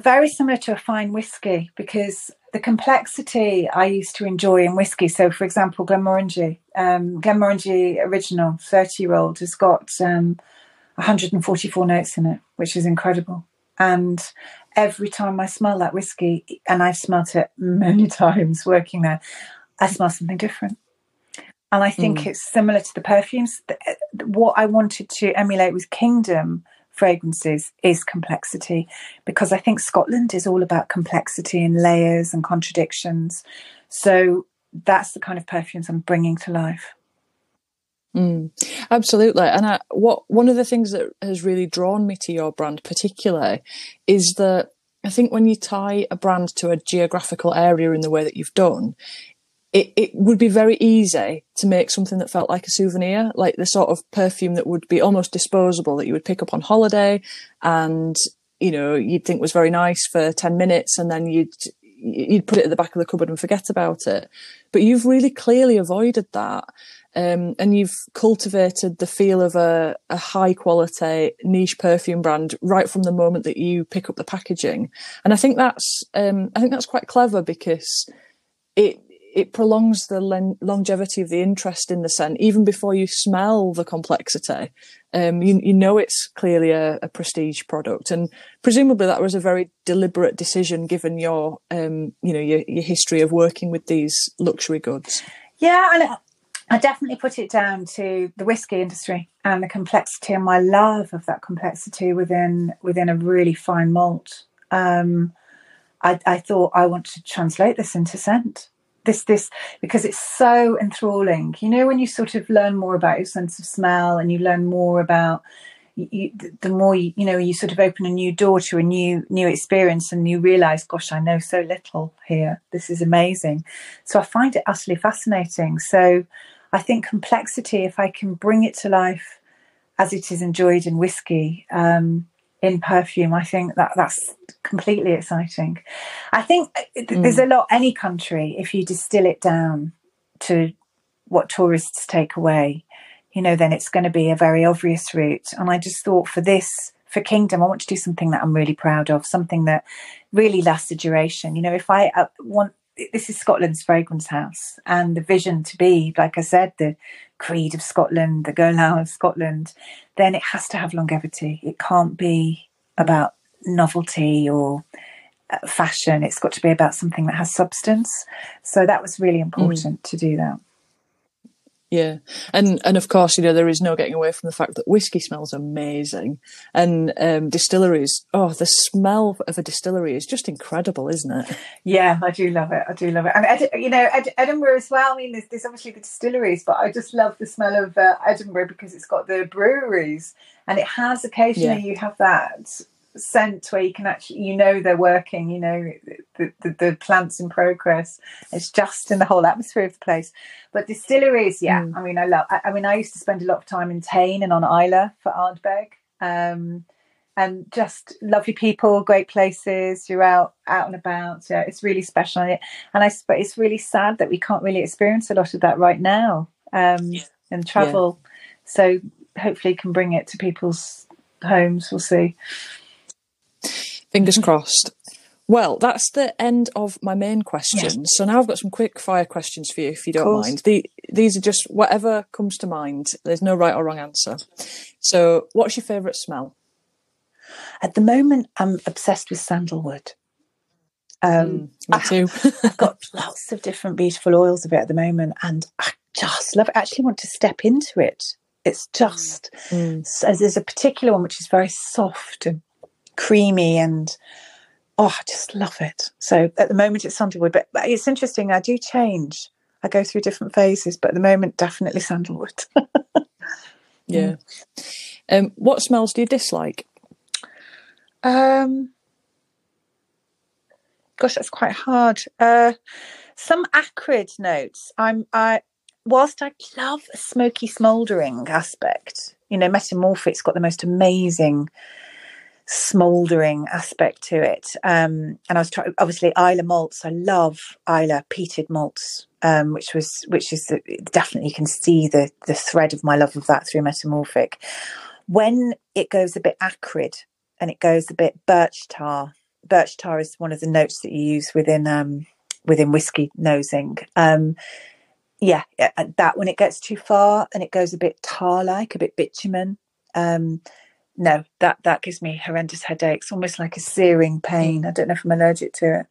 very 0.00 0.28
similar 0.28 0.58
to 0.58 0.72
a 0.72 0.76
fine 0.76 1.12
whiskey 1.12 1.70
because 1.76 2.30
the 2.52 2.60
complexity 2.60 3.68
I 3.68 3.86
used 3.86 4.16
to 4.16 4.26
enjoy 4.26 4.64
in 4.64 4.76
whiskey. 4.76 5.08
So, 5.08 5.30
for 5.30 5.44
example, 5.44 5.86
Glenmorangie, 5.86 6.58
um, 6.76 7.20
Glenmorangie 7.20 7.98
Original 8.04 8.58
30 8.60 9.02
year 9.02 9.14
old 9.14 9.38
has 9.38 9.54
got 9.54 9.90
um, 10.00 10.38
144 10.96 11.86
notes 11.86 12.18
in 12.18 12.26
it, 12.26 12.40
which 12.56 12.76
is 12.76 12.86
incredible. 12.86 13.44
And 13.78 14.20
every 14.78 15.08
time 15.08 15.40
I 15.40 15.46
smell 15.46 15.80
that 15.80 15.92
whiskey, 15.92 16.62
and 16.68 16.82
I've 16.84 16.96
smelt 16.96 17.34
it 17.34 17.50
many 17.58 18.06
times 18.22 18.64
working 18.64 19.02
there, 19.02 19.20
I 19.80 19.88
smell 19.88 20.08
something 20.08 20.36
different. 20.36 20.78
And 21.72 21.82
I 21.82 21.90
think 21.90 22.20
mm. 22.20 22.26
it's 22.28 22.42
similar 22.42 22.80
to 22.80 22.94
the 22.94 23.00
perfumes. 23.00 23.60
What 24.24 24.54
I 24.56 24.66
wanted 24.66 25.08
to 25.10 25.32
emulate 25.32 25.74
with 25.74 25.90
Kingdom 25.90 26.64
fragrances 26.92 27.72
is 27.82 28.04
complexity 28.04 28.88
because 29.24 29.52
I 29.52 29.58
think 29.58 29.80
Scotland 29.80 30.32
is 30.32 30.46
all 30.46 30.62
about 30.62 30.88
complexity 30.88 31.62
and 31.62 31.82
layers 31.82 32.32
and 32.32 32.42
contradictions. 32.42 33.42
So 33.88 34.46
that's 34.84 35.12
the 35.12 35.20
kind 35.20 35.38
of 35.38 35.46
perfumes 35.46 35.88
I'm 35.88 36.00
bringing 36.00 36.36
to 36.36 36.52
life. 36.52 36.94
Mm, 38.16 38.50
absolutely. 38.90 39.46
And 39.46 39.66
I, 39.66 39.80
what 39.90 40.22
one 40.28 40.48
of 40.48 40.56
the 40.56 40.64
things 40.64 40.92
that 40.92 41.10
has 41.22 41.44
really 41.44 41.66
drawn 41.66 42.06
me 42.06 42.16
to 42.22 42.32
your 42.32 42.52
brand, 42.52 42.82
particularly, 42.82 43.62
is 44.06 44.34
that 44.38 44.70
I 45.04 45.10
think 45.10 45.32
when 45.32 45.46
you 45.46 45.56
tie 45.56 46.06
a 46.10 46.16
brand 46.16 46.54
to 46.56 46.70
a 46.70 46.76
geographical 46.76 47.54
area 47.54 47.92
in 47.92 48.00
the 48.00 48.10
way 48.10 48.24
that 48.24 48.36
you've 48.36 48.54
done, 48.54 48.96
it, 49.72 49.92
it 49.96 50.10
would 50.14 50.38
be 50.38 50.48
very 50.48 50.76
easy 50.80 51.44
to 51.56 51.66
make 51.66 51.90
something 51.90 52.18
that 52.18 52.30
felt 52.30 52.48
like 52.48 52.66
a 52.66 52.70
souvenir, 52.70 53.30
like 53.34 53.56
the 53.56 53.66
sort 53.66 53.90
of 53.90 54.02
perfume 54.10 54.54
that 54.54 54.66
would 54.66 54.88
be 54.88 55.00
almost 55.00 55.32
disposable 55.32 55.96
that 55.96 56.06
you 56.06 56.14
would 56.14 56.24
pick 56.24 56.42
up 56.42 56.54
on 56.54 56.62
holiday 56.62 57.20
and, 57.62 58.16
you 58.60 58.70
know, 58.70 58.94
you'd 58.94 59.24
think 59.24 59.40
was 59.40 59.52
very 59.52 59.70
nice 59.70 60.06
for 60.06 60.32
10 60.32 60.56
minutes 60.56 60.98
and 60.98 61.10
then 61.10 61.26
you'd, 61.26 61.52
you'd 61.82 62.46
put 62.46 62.58
it 62.58 62.64
at 62.64 62.70
the 62.70 62.76
back 62.76 62.96
of 62.96 63.00
the 63.00 63.06
cupboard 63.06 63.28
and 63.28 63.38
forget 63.38 63.68
about 63.68 64.06
it. 64.06 64.30
But 64.72 64.82
you've 64.82 65.04
really 65.04 65.30
clearly 65.30 65.76
avoided 65.76 66.26
that. 66.32 66.64
Um, 67.16 67.54
and 67.58 67.76
you've 67.76 67.96
cultivated 68.12 68.98
the 68.98 69.06
feel 69.06 69.40
of 69.40 69.54
a, 69.56 69.96
a 70.10 70.16
high 70.16 70.54
quality 70.54 71.32
niche 71.42 71.78
perfume 71.78 72.22
brand 72.22 72.54
right 72.60 72.88
from 72.88 73.02
the 73.02 73.12
moment 73.12 73.44
that 73.44 73.56
you 73.56 73.84
pick 73.84 74.10
up 74.10 74.16
the 74.16 74.24
packaging. 74.24 74.90
And 75.24 75.32
I 75.32 75.36
think 75.36 75.56
that's, 75.56 76.02
um, 76.14 76.50
I 76.54 76.60
think 76.60 76.70
that's 76.70 76.86
quite 76.86 77.06
clever 77.06 77.42
because 77.42 78.08
it, 78.76 79.00
it 79.34 79.52
prolongs 79.52 80.06
the 80.06 80.20
len- 80.20 80.58
longevity 80.60 81.20
of 81.20 81.28
the 81.28 81.42
interest 81.42 81.90
in 81.90 82.02
the 82.02 82.08
scent 82.08 82.36
even 82.40 82.64
before 82.64 82.94
you 82.94 83.06
smell 83.06 83.72
the 83.72 83.84
complexity. 83.84 84.70
Um, 85.14 85.42
you, 85.42 85.60
you, 85.62 85.72
know 85.72 85.96
it's 85.96 86.28
clearly 86.34 86.70
a, 86.70 86.98
a, 87.00 87.08
prestige 87.08 87.62
product, 87.66 88.10
and 88.10 88.28
presumably 88.62 89.06
that 89.06 89.22
was 89.22 89.34
a 89.34 89.40
very 89.40 89.70
deliberate 89.86 90.36
decision 90.36 90.86
given 90.86 91.18
your, 91.18 91.58
um, 91.70 92.12
you 92.22 92.34
know, 92.34 92.40
your, 92.40 92.62
your, 92.68 92.82
history 92.82 93.22
of 93.22 93.32
working 93.32 93.70
with 93.70 93.86
these 93.86 94.14
luxury 94.38 94.78
goods. 94.78 95.22
Yeah, 95.56 95.88
and 95.94 96.18
I 96.70 96.78
definitely 96.78 97.16
put 97.16 97.38
it 97.38 97.50
down 97.50 97.86
to 97.96 98.30
the 98.36 98.44
whiskey 98.44 98.82
industry 98.82 99.28
and 99.44 99.62
the 99.62 99.68
complexity 99.68 100.34
and 100.34 100.44
my 100.44 100.58
love 100.58 101.14
of 101.14 101.24
that 101.26 101.42
complexity 101.42 102.12
within 102.12 102.74
within 102.82 103.08
a 103.08 103.16
really 103.16 103.54
fine 103.54 103.92
malt. 103.92 104.44
Um, 104.70 105.32
I, 106.02 106.18
I 106.26 106.38
thought 106.38 106.72
I 106.74 106.86
want 106.86 107.06
to 107.06 107.22
translate 107.22 107.76
this 107.76 107.94
into 107.94 108.18
scent. 108.18 108.68
This 109.04 109.24
this 109.24 109.48
because 109.80 110.04
it's 110.04 110.18
so 110.18 110.78
enthralling. 110.78 111.54
You 111.60 111.70
know 111.70 111.86
when 111.86 111.98
you 111.98 112.06
sort 112.06 112.34
of 112.34 112.50
learn 112.50 112.76
more 112.76 112.94
about 112.94 113.18
your 113.18 113.26
sense 113.26 113.58
of 113.58 113.64
smell 113.64 114.18
and 114.18 114.30
you 114.30 114.38
learn 114.38 114.66
more 114.66 115.00
about 115.00 115.42
you, 115.96 116.30
the 116.60 116.68
more 116.68 116.94
you, 116.94 117.12
you 117.16 117.24
know 117.24 117.38
you 117.38 117.54
sort 117.54 117.72
of 117.72 117.80
open 117.80 118.04
a 118.04 118.10
new 118.10 118.30
door 118.30 118.60
to 118.60 118.78
a 118.78 118.82
new 118.82 119.24
new 119.30 119.48
experience 119.48 120.12
and 120.12 120.28
you 120.28 120.38
realize 120.38 120.84
gosh 120.84 121.10
i 121.10 121.18
know 121.18 121.38
so 121.38 121.62
little 121.62 122.12
here. 122.26 122.60
This 122.72 122.90
is 122.90 123.00
amazing. 123.00 123.64
So 124.04 124.20
i 124.20 124.22
find 124.22 124.54
it 124.54 124.62
utterly 124.66 124.96
fascinating. 124.96 125.78
So 125.78 126.24
i 126.72 126.78
think 126.78 127.06
complexity 127.06 127.84
if 127.84 127.98
i 127.98 128.10
can 128.10 128.34
bring 128.34 128.64
it 128.64 128.74
to 128.74 128.88
life 128.88 129.40
as 129.98 130.12
it 130.12 130.30
is 130.30 130.42
enjoyed 130.42 130.86
in 130.86 130.98
whiskey 130.98 131.66
um, 131.70 132.26
in 132.62 132.80
perfume 132.80 133.34
i 133.34 133.44
think 133.44 133.74
that 133.74 133.92
that's 133.96 134.34
completely 134.62 135.12
exciting 135.12 135.78
i 136.32 136.42
think 136.42 136.70
mm. 136.96 137.22
there's 137.22 137.38
a 137.38 137.46
lot 137.46 137.66
any 137.70 137.92
country 137.92 138.56
if 138.58 138.74
you 138.74 138.84
distill 138.84 139.26
it 139.26 139.40
down 139.40 139.92
to 140.38 140.72
what 141.26 141.48
tourists 141.48 142.06
take 142.06 142.36
away 142.36 142.84
you 143.32 143.42
know, 143.42 143.56
then 143.56 143.72
it's 143.72 143.88
going 143.88 144.04
to 144.04 144.10
be 144.10 144.30
a 144.30 144.36
very 144.36 144.64
obvious 144.64 145.14
route. 145.14 145.52
And 145.56 145.70
I 145.70 145.78
just 145.78 146.04
thought 146.04 146.28
for 146.28 146.40
this, 146.40 146.92
for 147.06 147.20
Kingdom, 147.20 147.62
I 147.62 147.66
want 147.66 147.80
to 147.82 147.86
do 147.86 147.96
something 147.96 148.30
that 148.30 148.42
I'm 148.42 148.52
really 148.52 148.74
proud 148.74 149.10
of, 149.10 149.26
something 149.26 149.64
that 149.66 149.84
really 150.32 150.62
lasts 150.62 150.90
a 150.90 150.96
duration. 150.96 151.54
You 151.54 151.62
know, 151.62 151.72
if 151.72 151.88
I 151.88 152.08
uh, 152.16 152.26
want, 152.40 152.72
this 153.12 153.30
is 153.30 153.38
Scotland's 153.38 153.82
fragrance 153.82 154.26
house, 154.26 154.78
and 154.86 155.16
the 155.16 155.20
vision 155.20 155.62
to 155.64 155.76
be, 155.76 156.14
like 156.16 156.38
I 156.38 156.42
said, 156.42 156.72
the 156.78 156.96
creed 157.38 157.74
of 157.74 157.82
Scotland, 157.82 158.44
the 158.44 158.52
Guerlain 158.52 159.00
of 159.00 159.08
Scotland, 159.08 159.74
then 160.16 160.34
it 160.34 160.42
has 160.52 160.68
to 160.68 160.76
have 160.76 160.94
longevity. 160.94 161.60
It 161.62 161.78
can't 161.78 162.16
be 162.16 162.68
about 162.96 163.34
novelty 163.64 164.48
or 164.48 164.84
uh, 165.50 165.66
fashion. 165.66 166.22
It's 166.22 166.38
got 166.38 166.52
to 166.52 166.60
be 166.60 166.70
about 166.70 166.94
something 166.94 167.26
that 167.26 167.36
has 167.36 167.54
substance. 167.54 168.26
So 168.62 168.86
that 168.86 169.02
was 169.02 169.20
really 169.20 169.40
important 169.40 170.02
mm. 170.02 170.10
to 170.10 170.16
do 170.16 170.36
that. 170.36 170.58
Yeah, 171.90 172.18
and 172.52 172.80
and 172.84 172.98
of 172.98 173.08
course, 173.08 173.38
you 173.38 173.44
know 173.44 173.54
there 173.54 173.68
is 173.68 173.80
no 173.80 173.96
getting 173.96 174.12
away 174.12 174.30
from 174.32 174.48
the 174.48 174.54
fact 174.54 174.74
that 174.74 174.86
whiskey 174.86 175.20
smells 175.20 175.54
amazing, 175.54 176.38
and 176.74 177.14
um, 177.16 177.48
distilleries. 177.48 178.26
Oh, 178.34 178.50
the 178.50 178.66
smell 178.66 179.38
of 179.46 179.56
a 179.56 179.62
distillery 179.62 180.14
is 180.14 180.26
just 180.26 180.50
incredible, 180.50 181.08
isn't 181.08 181.30
it? 181.30 181.56
Yeah, 181.84 182.18
I 182.22 182.30
do 182.30 182.50
love 182.50 182.72
it. 182.72 182.82
I 182.86 182.92
do 182.92 183.10
love 183.10 183.24
it, 183.24 183.32
and 183.34 183.46
Ed, 183.46 183.70
you 183.72 183.88
know 183.88 184.06
Ed, 184.12 184.28
Edinburgh 184.36 184.76
as 184.76 184.90
well. 184.90 185.14
I 185.14 185.16
mean, 185.16 185.32
there's, 185.32 185.48
there's, 185.50 185.64
obviously 185.64 185.92
the 185.92 186.00
distilleries, 186.00 186.62
but 186.62 186.76
I 186.76 186.92
just 186.92 187.14
love 187.14 187.36
the 187.38 187.46
smell 187.46 187.82
of 187.82 187.96
uh, 187.96 188.16
Edinburgh 188.26 188.68
because 188.68 188.92
it's 188.92 189.06
got 189.06 189.26
the 189.26 189.48
breweries, 189.50 190.34
and 190.66 190.78
it 190.78 190.86
has 190.86 191.24
occasionally 191.24 191.80
yeah. 191.80 191.86
you 191.86 191.96
have 191.96 192.18
that 192.18 192.82
scent 193.18 193.66
where 193.70 193.82
you 193.82 193.92
can 193.92 194.06
actually 194.06 194.40
you 194.40 194.56
know 194.56 194.80
they're 194.80 194.96
working 194.96 195.50
you 195.50 195.60
know 195.60 195.92
the, 196.36 196.52
the, 196.62 196.76
the, 196.78 196.96
plants 197.00 197.40
in 197.40 197.48
progress. 197.48 198.20
It's 198.52 198.70
just 198.70 199.10
in 199.10 199.18
the 199.18 199.24
whole 199.24 199.46
atmosphere 199.46 199.84
of 199.84 199.94
the 199.94 199.98
place. 199.98 200.32
But 200.72 200.86
distilleries 200.86 201.62
yeah 201.62 201.82
mm. 201.82 201.96
i 201.96 202.02
mean 202.02 202.18
i 202.18 202.26
love 202.26 202.46
I, 202.50 202.60
I, 202.66 202.72
mean 202.72 202.84
i 202.84 202.94
used 202.94 203.12
to 203.14 203.18
spend 203.18 203.42
a 203.42 203.46
lot 203.46 203.58
of 203.58 203.66
time 203.66 203.90
in 203.90 204.00
Tain 204.00 204.42
and 204.42 204.52
on 204.52 204.64
Islay 204.64 205.10
for 205.20 205.32
Ardbeg 205.32 205.88
um, 206.20 206.84
and 207.36 207.70
just 207.72 208.16
lovely 208.20 208.52
people 208.52 209.02
great 209.02 209.28
places. 209.28 210.08
You're 210.08 210.22
out 210.22 210.54
out 210.66 210.86
and 210.86 210.94
about 210.94 211.48
yeah 211.48 211.62
it's 211.62 211.82
really 211.82 212.02
special. 212.02 212.42
And 212.42 212.58
i 212.94 213.10
but 213.26 213.38
it's 213.38 213.58
really 213.58 213.78
sad 213.78 214.18
that 214.18 214.28
we 214.28 214.38
can't 214.38 214.62
really 214.62 214.80
experience 214.82 215.30
a 215.30 215.34
lot 215.34 215.54
of 215.54 215.60
that 215.60 215.78
right 215.78 216.00
now 216.00 216.48
um, 216.72 217.12
and 217.50 217.66
travel. 217.66 218.18
Yeah. 218.22 218.28
so 218.64 219.00
hopefully 219.38 219.74
can 219.74 219.92
bring 219.92 220.12
it 220.12 220.26
to 220.26 220.36
people's 220.36 221.06
homes 221.42 221.90
we'll 221.90 221.98
see 221.98 222.36
Fingers 224.10 224.38
crossed. 224.38 224.90
Well, 225.48 225.78
that's 225.78 226.10
the 226.10 226.40
end 226.40 226.68
of 226.76 226.98
my 227.02 227.14
main 227.14 227.40
questions. 227.40 227.96
Yeah. 227.96 228.02
So 228.04 228.24
now 228.26 228.38
I've 228.38 228.46
got 228.46 228.58
some 228.58 228.70
quick 228.70 229.00
fire 229.00 229.24
questions 229.24 229.70
for 229.70 229.80
you, 229.80 229.88
if 229.88 230.06
you 230.06 230.12
don't 230.12 230.42
mind. 230.42 230.58
The, 230.64 230.84
these 231.10 231.38
are 231.38 231.40
just 231.40 231.66
whatever 231.70 232.26
comes 232.32 232.58
to 232.58 232.66
mind. 232.66 233.12
There's 233.24 233.40
no 233.40 233.54
right 233.54 233.74
or 233.74 233.84
wrong 233.84 233.98
answer. 233.98 234.36
So, 235.00 235.48
what's 235.54 235.76
your 235.76 235.84
favourite 235.84 236.16
smell? 236.16 236.54
At 237.80 237.94
the 237.94 238.02
moment, 238.02 238.48
I'm 238.58 238.78
obsessed 238.86 239.30
with 239.30 239.40
sandalwood. 239.40 240.12
Um, 241.22 241.70
mm, 241.88 242.12
me 242.12 242.26
too. 242.26 242.60
I've 242.62 242.76
got 242.76 242.98
lots 243.14 243.50
of 243.50 243.62
different 243.62 243.96
beautiful 243.96 244.36
oils 244.36 244.66
of 244.66 244.72
it 244.74 244.80
at 244.80 244.88
the 244.88 244.94
moment, 244.94 245.32
and 245.42 245.66
I 245.78 245.92
just 246.14 246.56
love 246.56 246.68
it. 246.68 246.76
I 246.76 246.80
actually 246.80 247.06
want 247.06 247.18
to 247.18 247.26
step 247.26 247.64
into 247.64 248.00
it. 248.00 248.22
It's 248.66 248.86
just 248.88 249.50
mm. 249.70 250.06
so 250.06 250.34
there's 250.34 250.58
a 250.58 250.62
particular 250.62 251.14
one 251.14 251.22
which 251.22 251.40
is 251.40 251.48
very 251.48 251.68
soft 251.68 252.44
and 252.44 252.60
creamy 253.18 253.76
and 253.76 254.16
oh, 254.96 255.08
I 255.08 255.22
just 255.26 255.54
love 255.54 255.76
it. 255.80 256.10
So 256.18 256.50
at 256.56 256.68
the 256.68 256.74
moment 256.74 257.04
it's 257.04 257.16
sandalwood, 257.16 257.52
but, 257.52 257.68
but 257.72 257.88
it's 257.88 258.08
interesting. 258.08 258.50
I 258.50 258.60
do 258.60 258.78
change. 258.78 259.50
I 259.82 259.88
go 259.88 260.02
through 260.02 260.22
different 260.22 260.54
phases, 260.54 260.96
but 260.96 261.08
at 261.08 261.14
the 261.14 261.20
moment, 261.20 261.56
definitely 261.56 262.00
sandalwood. 262.10 262.64
yeah. 264.06 264.36
Um, 265.28 265.52
what 265.56 265.82
smells 265.82 266.12
do 266.12 266.22
you 266.22 266.26
dislike? 266.26 266.86
Um, 268.22 268.90
gosh, 271.16 271.34
that's 271.34 271.50
quite 271.50 271.72
hard. 271.72 272.20
Uh, 272.40 272.72
some 273.36 273.64
acrid 273.72 274.30
notes. 274.38 274.90
I'm 274.98 275.26
I 275.32 275.60
whilst 276.04 276.42
I 276.42 276.52
love 276.76 277.02
a 277.14 277.16
smoky 277.16 277.68
smouldering 277.68 278.48
aspect, 278.48 279.36
you 279.48 279.58
know, 279.58 279.68
metamorphic's 279.68 280.42
got 280.42 280.54
the 280.54 280.60
most 280.60 280.82
amazing 280.82 281.68
smouldering 282.70 283.66
aspect 283.72 284.22
to 284.22 284.36
it. 284.36 284.76
Um, 284.84 285.38
and 285.48 285.56
I 285.56 285.58
was 285.58 285.70
trying, 285.70 285.94
obviously, 285.98 286.32
Islay 286.36 286.62
malts. 286.62 287.04
I 287.04 287.10
love 287.10 287.78
Islay 287.88 288.22
peated 288.28 288.68
malts, 288.68 289.26
um, 289.42 289.72
which 289.72 289.94
was 289.94 290.24
which 290.28 290.52
is 290.52 290.66
the, 290.66 290.80
definitely 291.10 291.48
you 291.48 291.54
can 291.54 291.66
see 291.66 292.08
the 292.08 292.30
the 292.46 292.54
thread 292.54 292.92
of 292.92 293.02
my 293.02 293.16
love 293.16 293.36
of 293.36 293.46
that 293.46 293.66
through 293.66 293.82
Metamorphic. 293.82 294.62
When 295.26 295.74
it 295.94 296.10
goes 296.10 296.36
a 296.36 296.40
bit 296.40 296.56
acrid 296.60 297.14
and 297.60 297.70
it 297.70 297.80
goes 297.80 298.10
a 298.10 298.14
bit 298.14 298.38
birch 298.46 298.86
tar. 298.88 299.32
Birch 299.66 299.96
tar 299.96 300.20
is 300.20 300.34
one 300.38 300.52
of 300.52 300.60
the 300.60 300.70
notes 300.70 301.00
that 301.00 301.12
you 301.12 301.34
use 301.34 301.52
within 301.54 301.86
um, 301.86 302.26
within 302.64 302.92
whiskey 302.92 303.30
nosing. 303.36 303.96
Um, 304.14 304.56
yeah, 305.40 305.62
that 305.78 306.36
when 306.36 306.48
it 306.48 306.56
gets 306.56 306.80
too 306.80 306.96
far 306.96 307.48
and 307.54 307.62
it 307.62 307.70
goes 307.70 307.94
a 307.94 307.98
bit 307.98 308.20
tar 308.22 308.64
like, 308.64 308.94
a 308.94 308.98
bit 308.98 309.16
bitumen. 309.16 309.78
Um, 310.14 310.60
no, 311.18 311.44
that 311.58 311.78
that 311.82 312.02
gives 312.02 312.22
me 312.22 312.40
horrendous 312.42 312.84
headaches, 312.84 313.32
almost 313.32 313.58
like 313.58 313.76
a 313.76 313.80
searing 313.80 314.40
pain. 314.40 314.86
I 314.86 314.92
don't 314.92 315.08
know 315.08 315.14
if 315.14 315.24
I'm 315.24 315.32
allergic 315.32 315.72
to 315.74 316.00
it. 316.00 316.06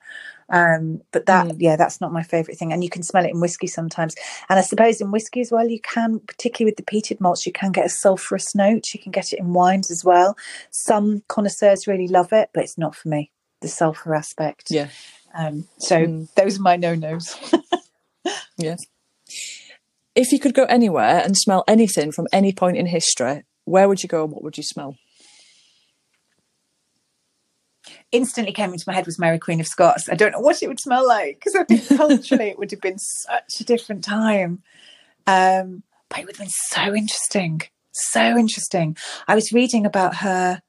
Um, 0.50 1.02
but 1.12 1.26
that, 1.26 1.48
mm. 1.48 1.56
yeah, 1.60 1.76
that's 1.76 2.00
not 2.00 2.14
my 2.14 2.24
favourite 2.24 2.58
thing. 2.58 2.72
And 2.72 2.84
you 2.84 2.90
can 2.90 3.04
smell 3.04 3.26
it 3.26 3.32
in 3.32 3.40
whiskey 3.40 3.68
sometimes. 3.68 4.16
And 4.50 4.60
I 4.60 4.62
suppose 4.62 5.02
in 5.02 5.12
whiskey 5.12 5.42
as 5.42 5.52
well, 5.52 5.68
you 5.68 5.80
can, 5.80 6.20
particularly 6.20 6.72
with 6.72 6.78
the 6.78 6.92
peated 6.92 7.20
malts, 7.20 7.46
you 7.46 7.52
can 7.52 7.72
get 7.72 7.86
a 7.86 7.90
sulphurous 7.90 8.54
note. 8.54 8.94
You 8.94 9.00
can 9.00 9.12
get 9.12 9.34
it 9.34 9.40
in 9.40 9.54
wines 9.54 9.90
as 9.92 10.04
well. 10.04 10.38
Some 10.72 11.24
connoisseurs 11.28 11.88
really 11.88 12.08
love 12.08 12.32
it, 12.34 12.50
but 12.54 12.64
it's 12.64 12.78
not 12.78 12.96
for 12.96 13.08
me. 13.10 13.32
The 13.62 13.68
sulphur 13.68 14.14
aspect. 14.14 14.68
Yeah. 14.70 14.90
Um, 15.34 15.68
so 15.80 16.06
mm. 16.06 16.34
those 16.36 16.60
are 16.60 16.64
my 16.64 16.76
no 16.76 16.96
nos. 16.96 17.38
yeah. 18.58 18.76
If 20.16 20.32
you 20.32 20.40
could 20.40 20.54
go 20.54 20.66
anywhere 20.66 21.22
and 21.24 21.38
smell 21.38 21.64
anything 21.68 22.12
from 22.12 22.28
any 22.32 22.52
point 22.54 22.78
in 22.78 22.88
history, 22.88 23.44
where 23.68 23.88
would 23.90 24.02
you 24.02 24.10
go 24.10 24.24
and 24.24 24.32
what 24.32 24.44
would 24.44 24.58
you 24.58 24.64
smell? 24.64 24.96
Instantly 28.12 28.54
came 28.54 28.72
into 28.72 28.86
my 28.88 28.94
head 28.94 29.06
was 29.06 29.20
Mary 29.20 29.38
Queen 29.38 29.60
of 29.60 29.68
Scots. 29.68 30.10
I 30.10 30.16
don't 30.16 30.32
know 30.32 30.40
what 30.40 30.64
it 30.64 30.68
would 30.68 30.80
smell 30.80 31.06
like 31.06 31.36
because 31.36 31.56
I 31.56 31.64
think 31.66 31.88
culturally 31.98 32.50
it 32.50 32.58
would 32.58 32.72
have 32.72 32.82
been 32.82 32.98
such 32.98 33.60
a 33.60 33.66
different 33.66 34.04
time. 34.04 34.64
Um, 35.26 35.84
but 36.10 36.20
it 36.20 36.26
would 36.26 36.38
have 36.38 36.46
been 36.46 36.54
so 36.70 36.96
interesting, 36.96 37.62
so 37.92 38.38
interesting. 38.38 38.96
I 39.28 39.36
was 39.36 39.52
reading 39.52 39.86
about 39.86 40.16
her 40.18 40.62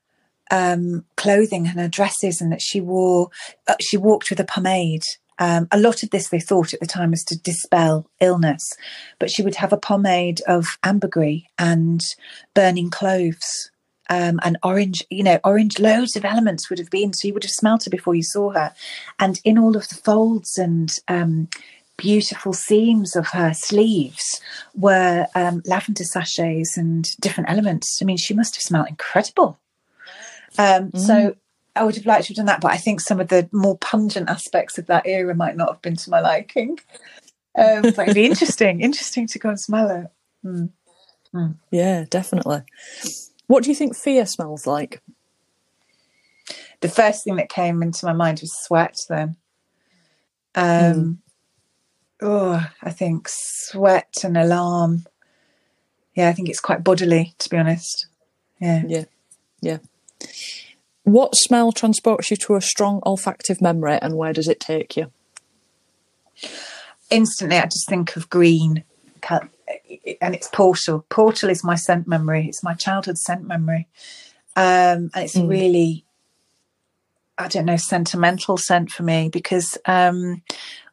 um, 0.51 1.05
clothing 1.17 1.69
and 1.69 1.79
her 1.79 1.89
dresses, 1.89 2.41
and 2.41 2.51
that 2.51 2.63
she 2.63 2.81
wore, 2.81 3.31
uh, 3.69 3.77
she 3.81 3.97
walked 3.97 4.31
with 4.31 4.41
a 4.41 4.45
pomade 4.45 5.05
um, 5.39 5.69
a 5.71 5.79
lot 5.79 6.03
of 6.03 6.11
this 6.11 6.29
they 6.29 6.41
thought 6.41 6.75
at 6.75 6.81
the 6.81 6.87
time 6.87 7.11
was 7.11 7.25
to 7.25 7.39
dispel 7.39 8.09
illness, 8.21 8.73
but 9.19 9.31
she 9.31 9.43
would 9.43 9.57
have 9.57 9.73
a 9.73 9.79
pomade 9.79 10.41
of 10.47 10.67
ambergris 10.85 11.43
and 11.59 12.01
burning 12.55 12.91
cloves 12.91 13.71
um, 14.11 14.41
and 14.43 14.59
orange, 14.63 15.03
you 15.11 15.23
know, 15.23 15.39
orange, 15.45 15.79
loads 15.79 16.17
of 16.17 16.25
elements 16.25 16.71
would 16.71 16.79
have 16.79 16.91
been. 16.91 17.13
So 17.13 17.29
you 17.29 17.35
would 17.35 17.45
have 17.45 17.53
smelt 17.53 17.85
her 17.85 17.91
before 17.91 18.15
you 18.15 18.23
saw 18.23 18.51
her. 18.51 18.73
And 19.19 19.41
in 19.45 19.59
all 19.59 19.77
of 19.77 19.89
the 19.89 19.95
folds 19.95 20.57
and 20.57 20.91
um, 21.09 21.49
beautiful 21.97 22.53
seams 22.53 23.15
of 23.15 23.29
her 23.29 23.53
sleeves 23.53 24.41
were 24.75 25.27
um, 25.35 25.63
lavender 25.67 26.05
sachets 26.05 26.77
and 26.77 27.05
different 27.21 27.51
elements. 27.51 27.99
I 28.01 28.07
mean, 28.07 28.17
she 28.17 28.35
must 28.35 28.57
have 28.57 28.63
smelled 28.63 28.89
incredible. 28.89 29.59
Um, 30.57 30.91
mm. 30.91 30.99
So 30.99 31.37
I 31.79 31.85
would 31.85 31.97
have 31.97 32.07
liked 32.07 32.25
to 32.25 32.29
have 32.31 32.37
done 32.37 32.47
that, 32.47 32.61
but 32.61 32.73
I 32.73 32.77
think 32.77 33.01
some 33.01 33.21
of 33.21 33.29
the 33.29 33.49
more 33.53 33.79
pungent 33.79 34.29
aspects 34.29 34.79
of 34.79 34.87
that 34.87 35.07
era 35.07 35.35
might 35.35 35.57
not 35.57 35.69
have 35.69 35.83
been 35.83 35.97
to 35.97 36.11
my 36.11 36.21
liking. 36.21 36.79
Um, 37.57 37.83
but 37.83 37.99
it'd 38.01 38.15
be 38.15 38.25
interesting, 38.31 38.81
interesting 38.81 39.27
to 39.29 39.39
go 39.39 39.51
and 39.51 39.61
smell 39.61 39.91
it. 39.91 40.07
Mm. 40.47 40.71
Mm. 41.35 41.57
Yeah, 41.71 42.05
definitely. 42.09 42.63
What 43.47 43.65
do 43.65 43.71
you 43.71 43.77
think 43.77 43.97
fear 43.97 44.27
smells 44.27 44.67
like? 44.67 45.03
The 46.81 46.89
first 46.89 47.25
thing 47.25 47.37
that 47.37 47.49
came 47.49 47.83
into 47.83 48.07
my 48.07 48.13
mind 48.13 48.41
was 48.41 48.57
sweat. 48.65 48.97
Then, 49.09 49.37
um, 50.55 50.65
mm. 50.65 51.17
oh, 52.23 52.67
I 52.83 52.91
think 52.91 53.29
sweat 53.29 54.15
and 54.25 54.37
alarm. 54.37 55.07
Yeah, 56.15 56.29
I 56.29 56.33
think 56.33 56.49
it's 56.49 56.61
quite 56.61 56.85
bodily, 56.85 57.35
to 57.39 57.51
be 57.51 57.57
honest. 57.57 58.07
Yeah. 58.61 58.83
Yeah. 58.87 59.05
Yeah. 59.61 59.79
What 61.09 61.35
smell 61.37 61.73
transports 61.73 62.31
you 62.31 62.37
to 62.37 62.57
a 62.57 62.61
strong 62.61 63.01
olfactive 63.01 63.63
memory 63.63 63.99
and 64.03 64.15
where 64.15 64.35
does 64.35 64.47
it 64.47 64.61
take 64.61 64.95
you? 64.95 65.11
Instantly, 67.09 67.57
I 67.57 67.65
just 67.65 67.89
think 67.89 68.15
of 68.15 68.29
green 68.29 68.85
and 70.21 70.35
it's 70.35 70.49
Portal. 70.49 71.07
Portal 71.09 71.49
is 71.49 71.65
my 71.65 71.77
scent 71.77 72.07
memory. 72.07 72.47
It's 72.47 72.63
my 72.63 72.75
childhood 72.75 73.17
scent 73.17 73.47
memory. 73.47 73.89
Um, 74.55 75.11
and 75.15 75.25
it's 75.25 75.35
mm. 75.35 75.49
really, 75.49 76.05
I 77.39 77.49
don't 77.49 77.65
know, 77.65 77.79
sentimental 77.79 78.59
scent 78.59 78.91
for 78.91 79.03
me 79.03 79.31
because 79.31 79.79
um, 79.87 80.43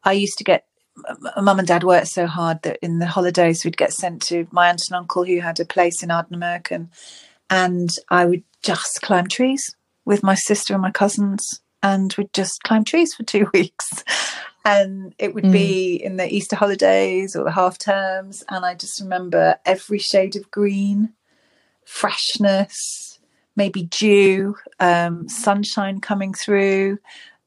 I 0.06 0.14
used 0.14 0.38
to 0.38 0.46
get 0.46 0.66
mum 1.36 1.60
and 1.60 1.68
dad 1.68 1.84
worked 1.84 2.08
so 2.08 2.26
hard 2.26 2.62
that 2.62 2.80
in 2.82 3.00
the 3.00 3.06
holidays 3.06 3.66
we'd 3.66 3.76
get 3.76 3.92
sent 3.92 4.22
to 4.28 4.48
my 4.50 4.70
aunt 4.70 4.82
and 4.88 4.96
uncle 4.96 5.26
who 5.26 5.42
had 5.42 5.60
a 5.60 5.66
place 5.66 6.02
in 6.02 6.08
Ardnamurchan 6.08 6.88
and 7.50 7.90
I 8.08 8.24
would 8.24 8.44
just 8.62 9.02
climb 9.02 9.28
trees 9.28 9.76
with 10.06 10.24
my 10.24 10.36
sister 10.36 10.74
and 10.74 10.82
my 10.82 10.92
cousins 10.92 11.62
and 11.84 12.14
we'd 12.18 12.34
just 12.34 12.64
climb 12.64 12.84
trees 12.84 13.14
for 13.14 13.24
two 13.24 13.48
weeks 13.54 14.04
and 14.64 15.14
it 15.20 15.34
would 15.34 15.44
mm. 15.44 15.52
be 15.52 15.96
in 15.96 16.18
the 16.18 16.34
Easter 16.34 16.56
holidays 16.56 17.36
or 17.36 17.44
the 17.44 17.52
half 17.52 17.78
terms 17.78 18.44
and 18.50 18.66
I 18.66 18.76
just 18.76 19.02
remember 19.02 19.58
every 19.66 20.00
shade 20.00 20.36
of 20.36 20.50
green 20.52 21.14
freshness 21.86 23.20
maybe 23.56 23.84
dew 23.84 24.56
um, 24.80 25.30
sunshine 25.30 26.02
coming 26.02 26.34
through 26.34 27.00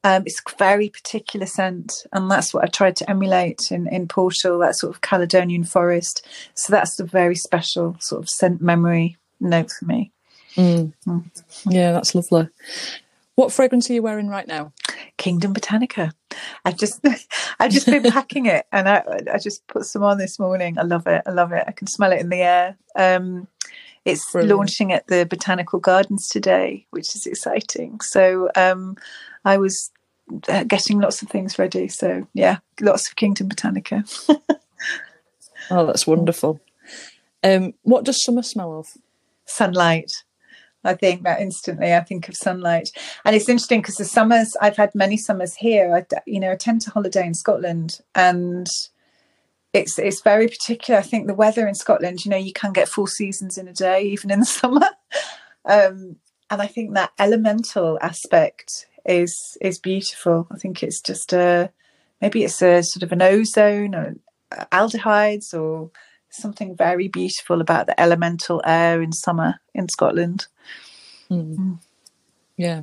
um, 0.03 0.23
it's 0.25 0.39
a 0.39 0.55
very 0.57 0.89
particular 0.89 1.45
scent, 1.45 2.05
and 2.13 2.31
that's 2.31 2.53
what 2.53 2.63
I 2.63 2.67
tried 2.67 2.95
to 2.97 3.09
emulate 3.09 3.69
in, 3.69 3.87
in 3.87 4.07
Portal, 4.07 4.57
that 4.59 4.77
sort 4.77 4.95
of 4.95 5.01
Caledonian 5.01 5.65
forest. 5.65 6.25
So 6.53 6.71
that's 6.71 6.99
a 6.99 7.03
very 7.03 7.35
special 7.35 7.97
sort 7.99 8.23
of 8.23 8.29
scent 8.29 8.61
memory 8.61 9.17
note 9.41 9.71
for 9.71 9.85
me. 9.85 10.11
Mm. 10.55 10.93
Mm. 11.05 11.43
Yeah, 11.69 11.91
that's 11.91 12.15
lovely. 12.15 12.49
What 13.35 13.53
fragrance 13.53 13.89
are 13.89 13.93
you 13.93 14.01
wearing 14.01 14.27
right 14.27 14.47
now? 14.47 14.73
Kingdom 15.17 15.53
Botanica. 15.53 16.11
I've 16.65 16.77
just 16.77 17.05
I've 17.59 17.71
just 17.71 17.85
been 17.85 18.03
packing 18.11 18.47
it, 18.47 18.65
and 18.71 18.89
I 18.89 19.03
I 19.33 19.37
just 19.37 19.65
put 19.67 19.85
some 19.85 20.03
on 20.03 20.17
this 20.17 20.39
morning. 20.39 20.77
I 20.77 20.83
love 20.83 21.07
it. 21.07 21.21
I 21.25 21.31
love 21.31 21.51
it. 21.53 21.63
I 21.67 21.71
can 21.71 21.87
smell 21.87 22.11
it 22.11 22.19
in 22.19 22.29
the 22.29 22.41
air. 22.41 22.77
Um, 22.95 23.47
it's 24.05 24.31
Brilliant. 24.31 24.57
launching 24.57 24.91
at 24.91 25.07
the 25.07 25.25
Botanical 25.25 25.79
Gardens 25.79 26.27
today, 26.27 26.85
which 26.89 27.15
is 27.15 27.25
exciting. 27.25 28.01
So 28.01 28.49
um, 28.55 28.97
I 29.45 29.57
was 29.57 29.91
uh, 30.47 30.63
getting 30.63 30.99
lots 30.99 31.21
of 31.21 31.29
things 31.29 31.59
ready. 31.59 31.87
So 31.87 32.27
yeah, 32.33 32.57
lots 32.81 33.09
of 33.09 33.15
Kingdom 33.15 33.49
Botanica. 33.49 34.03
oh, 35.71 35.85
that's 35.85 36.07
wonderful. 36.07 36.59
Um, 37.43 37.73
what 37.83 38.03
does 38.03 38.23
summer 38.23 38.43
smell 38.43 38.79
of? 38.79 38.89
Sunlight. 39.45 40.11
I 40.83 40.93
think 40.93 41.23
that 41.23 41.41
instantly 41.41 41.93
I 41.93 41.99
think 42.01 42.29
of 42.29 42.35
sunlight, 42.35 42.89
and 43.25 43.35
it's 43.35 43.49
interesting 43.49 43.81
because 43.81 43.95
the 43.95 44.05
summers 44.05 44.55
I've 44.61 44.77
had 44.77 44.95
many 44.95 45.17
summers 45.17 45.55
here. 45.55 45.93
I, 45.93 46.05
you 46.25 46.39
know, 46.39 46.51
I 46.51 46.55
tend 46.55 46.81
to 46.81 46.91
holiday 46.91 47.25
in 47.25 47.33
Scotland, 47.33 47.99
and 48.15 48.67
it's 49.73 49.99
it's 49.99 50.21
very 50.21 50.47
particular. 50.47 50.99
I 50.99 51.03
think 51.03 51.27
the 51.27 51.33
weather 51.33 51.67
in 51.67 51.75
Scotland, 51.75 52.23
you 52.23 52.31
know, 52.31 52.37
you 52.37 52.53
can 52.53 52.73
get 52.73 52.87
four 52.87 53.07
seasons 53.07 53.57
in 53.57 53.67
a 53.67 53.73
day, 53.73 54.03
even 54.03 54.31
in 54.31 54.39
the 54.39 54.45
summer. 54.61 54.89
Um, 55.65 56.15
and 56.49 56.61
I 56.61 56.67
think 56.67 56.93
that 56.93 57.11
elemental 57.19 57.99
aspect 58.01 58.87
is 59.05 59.57
is 59.61 59.79
beautiful. 59.79 60.47
I 60.51 60.57
think 60.57 60.81
it's 60.81 61.01
just 61.01 61.33
a 61.33 61.71
maybe 62.21 62.43
it's 62.43 62.61
a 62.61 62.83
sort 62.83 63.03
of 63.03 63.11
an 63.11 63.21
ozone 63.21 63.95
or 63.95 64.15
aldehydes 64.71 65.53
or 65.53 65.91
something 66.29 66.75
very 66.75 67.07
beautiful 67.07 67.61
about 67.61 67.87
the 67.87 67.99
elemental 67.99 68.61
air 68.65 69.01
in 69.01 69.11
summer 69.11 69.59
in 69.73 69.89
Scotland. 69.89 70.47
Mm. 71.29 71.57
Mm. 71.57 71.79
Yeah. 72.57 72.81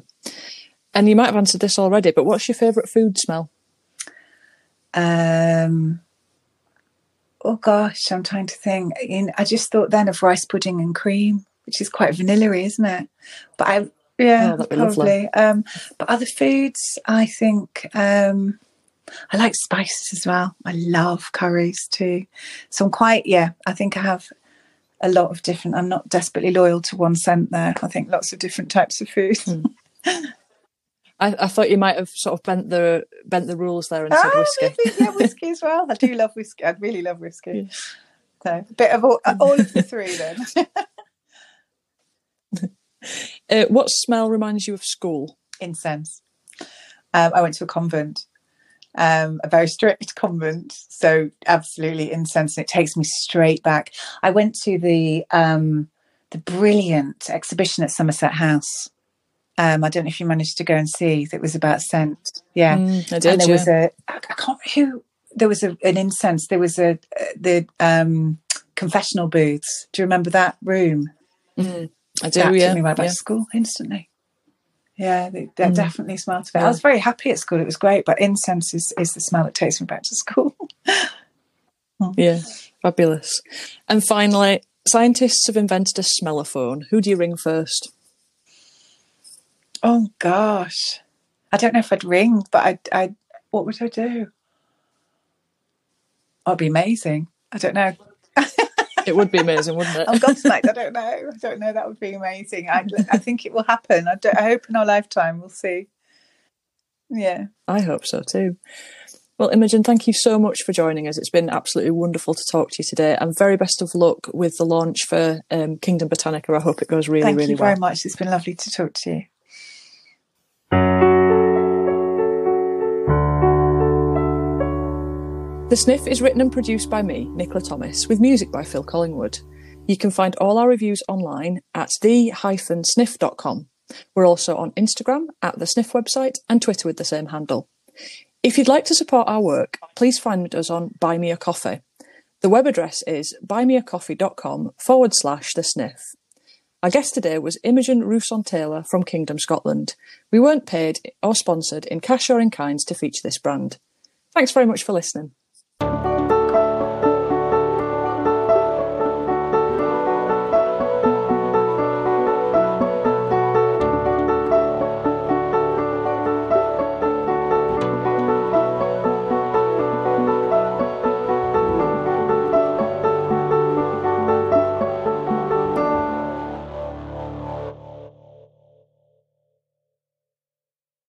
And 0.94 1.09
you 1.09 1.16
might 1.16 1.26
have 1.26 1.37
answered 1.37 1.61
this 1.61 1.78
already, 1.78 2.11
but 2.11 2.24
what's 2.24 2.48
your 2.48 2.54
favourite 2.54 2.88
food 2.88 3.18
smell? 3.18 3.50
Um, 4.94 6.00
oh 7.44 7.56
gosh, 7.56 8.11
I'm 8.11 8.22
trying 8.22 8.46
to 8.46 8.54
think. 8.54 8.94
I 9.37 9.44
just 9.44 9.70
thought 9.70 9.90
then 9.90 10.09
of 10.09 10.22
rice 10.22 10.46
pudding 10.46 10.80
and 10.80 10.94
cream, 10.94 11.44
which 11.66 11.80
is 11.80 11.90
quite 11.90 12.14
vanilla 12.14 12.56
isn't 12.56 12.85
it? 12.85 13.09
But 13.59 13.68
I 13.68 13.90
yeah, 14.18 14.56
oh, 14.59 14.64
probably. 14.64 15.28
Um, 15.28 15.64
but 15.98 16.09
other 16.09 16.24
foods, 16.24 16.98
I 17.04 17.26
think 17.26 17.87
um, 17.94 18.59
I 19.32 19.36
like 19.36 19.54
spices 19.54 20.10
as 20.12 20.26
well. 20.26 20.56
I 20.64 20.72
love 20.72 21.32
curries 21.32 21.88
too. 21.88 22.26
So 22.70 22.86
I'm 22.86 22.90
quite 22.90 23.26
yeah. 23.26 23.50
I 23.66 23.72
think 23.72 23.96
I 23.96 24.00
have 24.00 24.28
a 25.00 25.08
lot 25.08 25.30
of 25.30 25.42
different. 25.42 25.76
I'm 25.76 25.88
not 25.88 26.08
desperately 26.08 26.50
loyal 26.50 26.80
to 26.82 26.96
one 26.96 27.14
scent 27.14 27.50
there. 27.50 27.74
I 27.82 27.88
think 27.88 28.10
lots 28.10 28.32
of 28.32 28.38
different 28.38 28.70
types 28.70 29.00
of 29.00 29.08
food. 29.08 29.36
Mm. 29.36 29.72
I, 31.18 31.34
I, 31.38 31.46
thought 31.46 31.70
you 31.70 31.78
might 31.78 31.96
have 31.96 32.10
sort 32.10 32.34
of 32.34 32.42
bent 32.42 32.68
the 32.68 33.04
bent 33.24 33.46
the 33.46 33.56
rules 33.56 33.88
there 33.88 34.04
and 34.04 34.14
said 34.14 34.30
oh, 34.32 34.38
whiskey. 34.38 34.76
Maybe, 34.84 34.96
yeah, 35.00 35.10
whiskey 35.16 35.48
as 35.50 35.62
well. 35.62 35.86
I 35.88 35.94
do 35.94 36.14
love 36.14 36.32
whiskey. 36.34 36.64
I 36.64 36.70
really 36.78 37.02
love 37.02 37.20
whiskey. 37.20 37.68
Yeah. 37.70 37.76
So 38.42 38.64
a 38.68 38.74
bit 38.74 38.90
of 38.92 39.04
all, 39.04 39.20
all 39.40 39.58
of 39.58 39.72
the 39.72 39.82
three 39.82 40.16
then. 40.16 40.36
Uh, 43.48 43.66
what 43.68 43.88
smell 43.88 44.28
reminds 44.28 44.66
you 44.66 44.74
of 44.74 44.82
school? 44.82 45.38
Incense. 45.60 46.22
Um, 47.14 47.30
I 47.34 47.40
went 47.40 47.54
to 47.54 47.64
a 47.64 47.66
convent, 47.68 48.26
um, 48.96 49.40
a 49.44 49.48
very 49.48 49.68
strict 49.68 50.14
convent, 50.16 50.74
so 50.88 51.30
absolutely 51.46 52.12
incense, 52.12 52.56
and 52.56 52.64
it 52.64 52.68
takes 52.68 52.96
me 52.96 53.04
straight 53.04 53.62
back. 53.62 53.92
I 54.22 54.30
went 54.30 54.54
to 54.62 54.78
the 54.78 55.24
um, 55.30 55.88
the 56.30 56.38
brilliant 56.38 57.30
exhibition 57.30 57.85
at 57.85 57.90
Somerset 57.90 58.32
House. 58.32 58.88
Um, 59.59 59.85
I 59.85 59.88
don't 59.88 60.04
know 60.04 60.09
if 60.09 60.20
you 60.20 60.26
managed 60.26 60.59
to 60.59 60.64
go 60.64 60.74
and 60.74 60.88
see. 60.88 61.24
That 61.26 61.37
it 61.37 61.42
was 61.42 61.54
about 61.54 61.80
scent. 61.80 62.42
Yeah, 62.54 62.76
mm, 62.76 63.12
I 63.12 63.18
did. 63.18 63.32
And 63.32 63.40
there 63.40 63.48
yeah. 63.48 63.54
was 63.54 63.68
a 63.68 63.90
I 64.09 64.18
can't 64.18 64.59
who 64.74 65.04
there 65.35 65.48
was 65.48 65.62
a, 65.62 65.76
an 65.85 65.96
incense. 65.96 66.46
There 66.48 66.59
was 66.59 66.78
a 66.78 66.98
the 67.38 67.66
um, 67.80 68.38
confessional 68.74 69.28
booths. 69.28 69.87
Do 69.92 70.02
you 70.02 70.04
remember 70.04 70.30
that 70.30 70.56
room? 70.62 71.11
Mm. 71.59 71.90
I 72.22 72.30
do. 72.30 72.40
That 72.40 72.54
yeah, 72.54 72.68
took 72.68 72.76
me 72.76 72.80
right 72.82 72.96
back 72.96 73.04
yeah. 73.04 73.11
to 73.11 73.16
school 73.16 73.46
instantly. 73.54 74.09
Yeah, 74.96 75.28
they're 75.28 75.46
mm. 75.46 75.74
definitely 75.74 76.16
smart 76.16 76.48
of 76.48 76.54
it. 76.54 76.59
Yeah. 76.59 76.64
I 76.64 76.68
was 76.68 76.80
very 76.80 76.98
happy 76.98 77.30
at 77.30 77.38
school; 77.38 77.61
it 77.61 77.66
was 77.66 77.76
great. 77.76 78.04
But 78.06 78.20
incense 78.20 78.72
is, 78.72 78.92
is 78.98 79.12
the 79.12 79.20
smell 79.20 79.44
that 79.44 79.54
takes 79.54 79.80
me 79.80 79.87
back 79.87 80.02
to 80.02 80.14
school. 80.14 80.56
mm. 80.88 82.14
Yeah, 82.16 82.40
fabulous. 82.82 83.42
And 83.88 84.02
finally, 84.02 84.62
scientists 84.88 85.46
have 85.48 85.56
invented 85.56 85.98
a 85.98 86.02
smellophone. 86.02 86.85
Who 86.90 87.00
do 87.00 87.11
you 87.11 87.16
ring 87.16 87.37
first? 87.37 87.92
Oh 89.82 90.09
gosh, 90.18 91.00
I 91.52 91.59
don't 91.59 91.74
know 91.74 91.80
if 91.80 91.92
I'd 91.92 92.04
ring, 92.04 92.42
but 92.50 92.64
I, 92.64 92.78
I, 92.92 93.14
what 93.50 93.66
would 93.66 93.80
I 93.82 93.88
do? 93.88 94.28
Oh, 96.46 96.52
it'd 96.52 96.59
be 96.59 96.68
amazing. 96.68 97.28
I 97.52 97.59
don't 97.59 97.74
know. 97.74 97.92
It 99.06 99.16
would 99.16 99.30
be 99.30 99.38
amazing, 99.38 99.76
wouldn't 99.76 99.96
it? 99.96 100.08
I'm 100.08 100.18
gobsmacked. 100.18 100.68
I 100.68 100.72
don't 100.72 100.92
know. 100.92 101.00
I 101.00 101.36
don't 101.40 101.60
know. 101.60 101.72
That 101.72 101.86
would 101.86 102.00
be 102.00 102.14
amazing. 102.14 102.68
I, 102.68 102.84
I 103.10 103.18
think 103.18 103.46
it 103.46 103.52
will 103.52 103.64
happen. 103.64 104.08
I, 104.08 104.16
I 104.36 104.42
hope 104.42 104.66
in 104.68 104.76
our 104.76 104.86
lifetime 104.86 105.40
we'll 105.40 105.48
see. 105.48 105.88
Yeah. 107.08 107.46
I 107.68 107.80
hope 107.80 108.06
so 108.06 108.22
too. 108.22 108.56
Well, 109.38 109.50
Imogen, 109.50 109.82
thank 109.82 110.06
you 110.06 110.14
so 110.14 110.38
much 110.38 110.62
for 110.62 110.72
joining 110.72 111.06
us. 111.06 111.18
It's 111.18 111.30
been 111.30 111.50
absolutely 111.50 111.90
wonderful 111.90 112.32
to 112.32 112.42
talk 112.50 112.70
to 112.70 112.76
you 112.78 112.84
today, 112.88 113.16
and 113.20 113.36
very 113.36 113.56
best 113.58 113.82
of 113.82 113.94
luck 113.94 114.28
with 114.32 114.56
the 114.56 114.64
launch 114.64 115.04
for 115.06 115.40
um, 115.50 115.76
Kingdom 115.76 116.08
Botanica. 116.08 116.56
I 116.56 116.60
hope 116.60 116.80
it 116.80 116.88
goes 116.88 117.06
really, 117.06 117.22
thank 117.22 117.38
really 117.38 117.54
well. 117.54 117.58
Thank 117.66 117.76
you 117.76 117.80
very 117.80 117.90
much. 117.90 118.07
It's 118.07 118.16
been 118.16 118.30
lovely 118.30 118.54
to 118.54 118.70
talk 118.70 118.94
to 118.94 119.11
you. 119.11 119.22
The 125.68 125.76
Sniff 125.76 126.06
is 126.06 126.22
written 126.22 126.40
and 126.40 126.52
produced 126.52 126.88
by 126.88 127.02
me, 127.02 127.24
Nicola 127.24 127.60
Thomas, 127.60 128.06
with 128.06 128.20
music 128.20 128.52
by 128.52 128.62
Phil 128.62 128.84
Collingwood. 128.84 129.40
You 129.88 129.96
can 129.96 130.12
find 130.12 130.36
all 130.36 130.58
our 130.58 130.68
reviews 130.68 131.02
online 131.08 131.60
at 131.74 131.90
the-sniff.com. 132.02 133.66
We're 134.14 134.28
also 134.28 134.56
on 134.56 134.70
Instagram 134.72 135.26
at 135.42 135.58
the 135.58 135.66
Sniff 135.66 135.90
website 135.92 136.38
and 136.48 136.62
Twitter 136.62 136.86
with 136.86 136.98
the 136.98 137.04
same 137.04 137.26
handle. 137.26 137.68
If 138.44 138.56
you'd 138.56 138.68
like 138.68 138.84
to 138.84 138.94
support 138.94 139.26
our 139.26 139.42
work, 139.42 139.80
please 139.96 140.20
find 140.20 140.54
us 140.54 140.70
on 140.70 140.94
Buy 141.00 141.18
Me 141.18 141.32
a 141.32 141.36
Coffee. 141.36 141.80
The 142.42 142.48
web 142.48 142.68
address 142.68 143.02
is 143.02 143.36
buymeacoffee.com 143.44 144.70
forward 144.78 145.10
slash 145.14 145.52
the 145.54 145.64
sniff. 145.64 146.00
Our 146.80 146.90
guest 146.90 147.12
today 147.12 147.38
was 147.38 147.58
Imogen 147.64 148.04
Russon 148.04 148.44
Taylor 148.44 148.84
from 148.84 149.02
Kingdom 149.02 149.40
Scotland. 149.40 149.96
We 150.30 150.38
weren't 150.38 150.64
paid 150.64 151.00
or 151.24 151.34
sponsored 151.34 151.86
in 151.86 151.98
cash 151.98 152.30
or 152.30 152.38
in 152.38 152.52
kinds 152.52 152.84
to 152.84 152.94
feature 152.94 153.22
this 153.24 153.38
brand. 153.38 153.78
Thanks 154.32 154.52
very 154.52 154.66
much 154.66 154.84
for 154.84 154.92
listening. 154.92 155.32
Bye. 155.81 156.05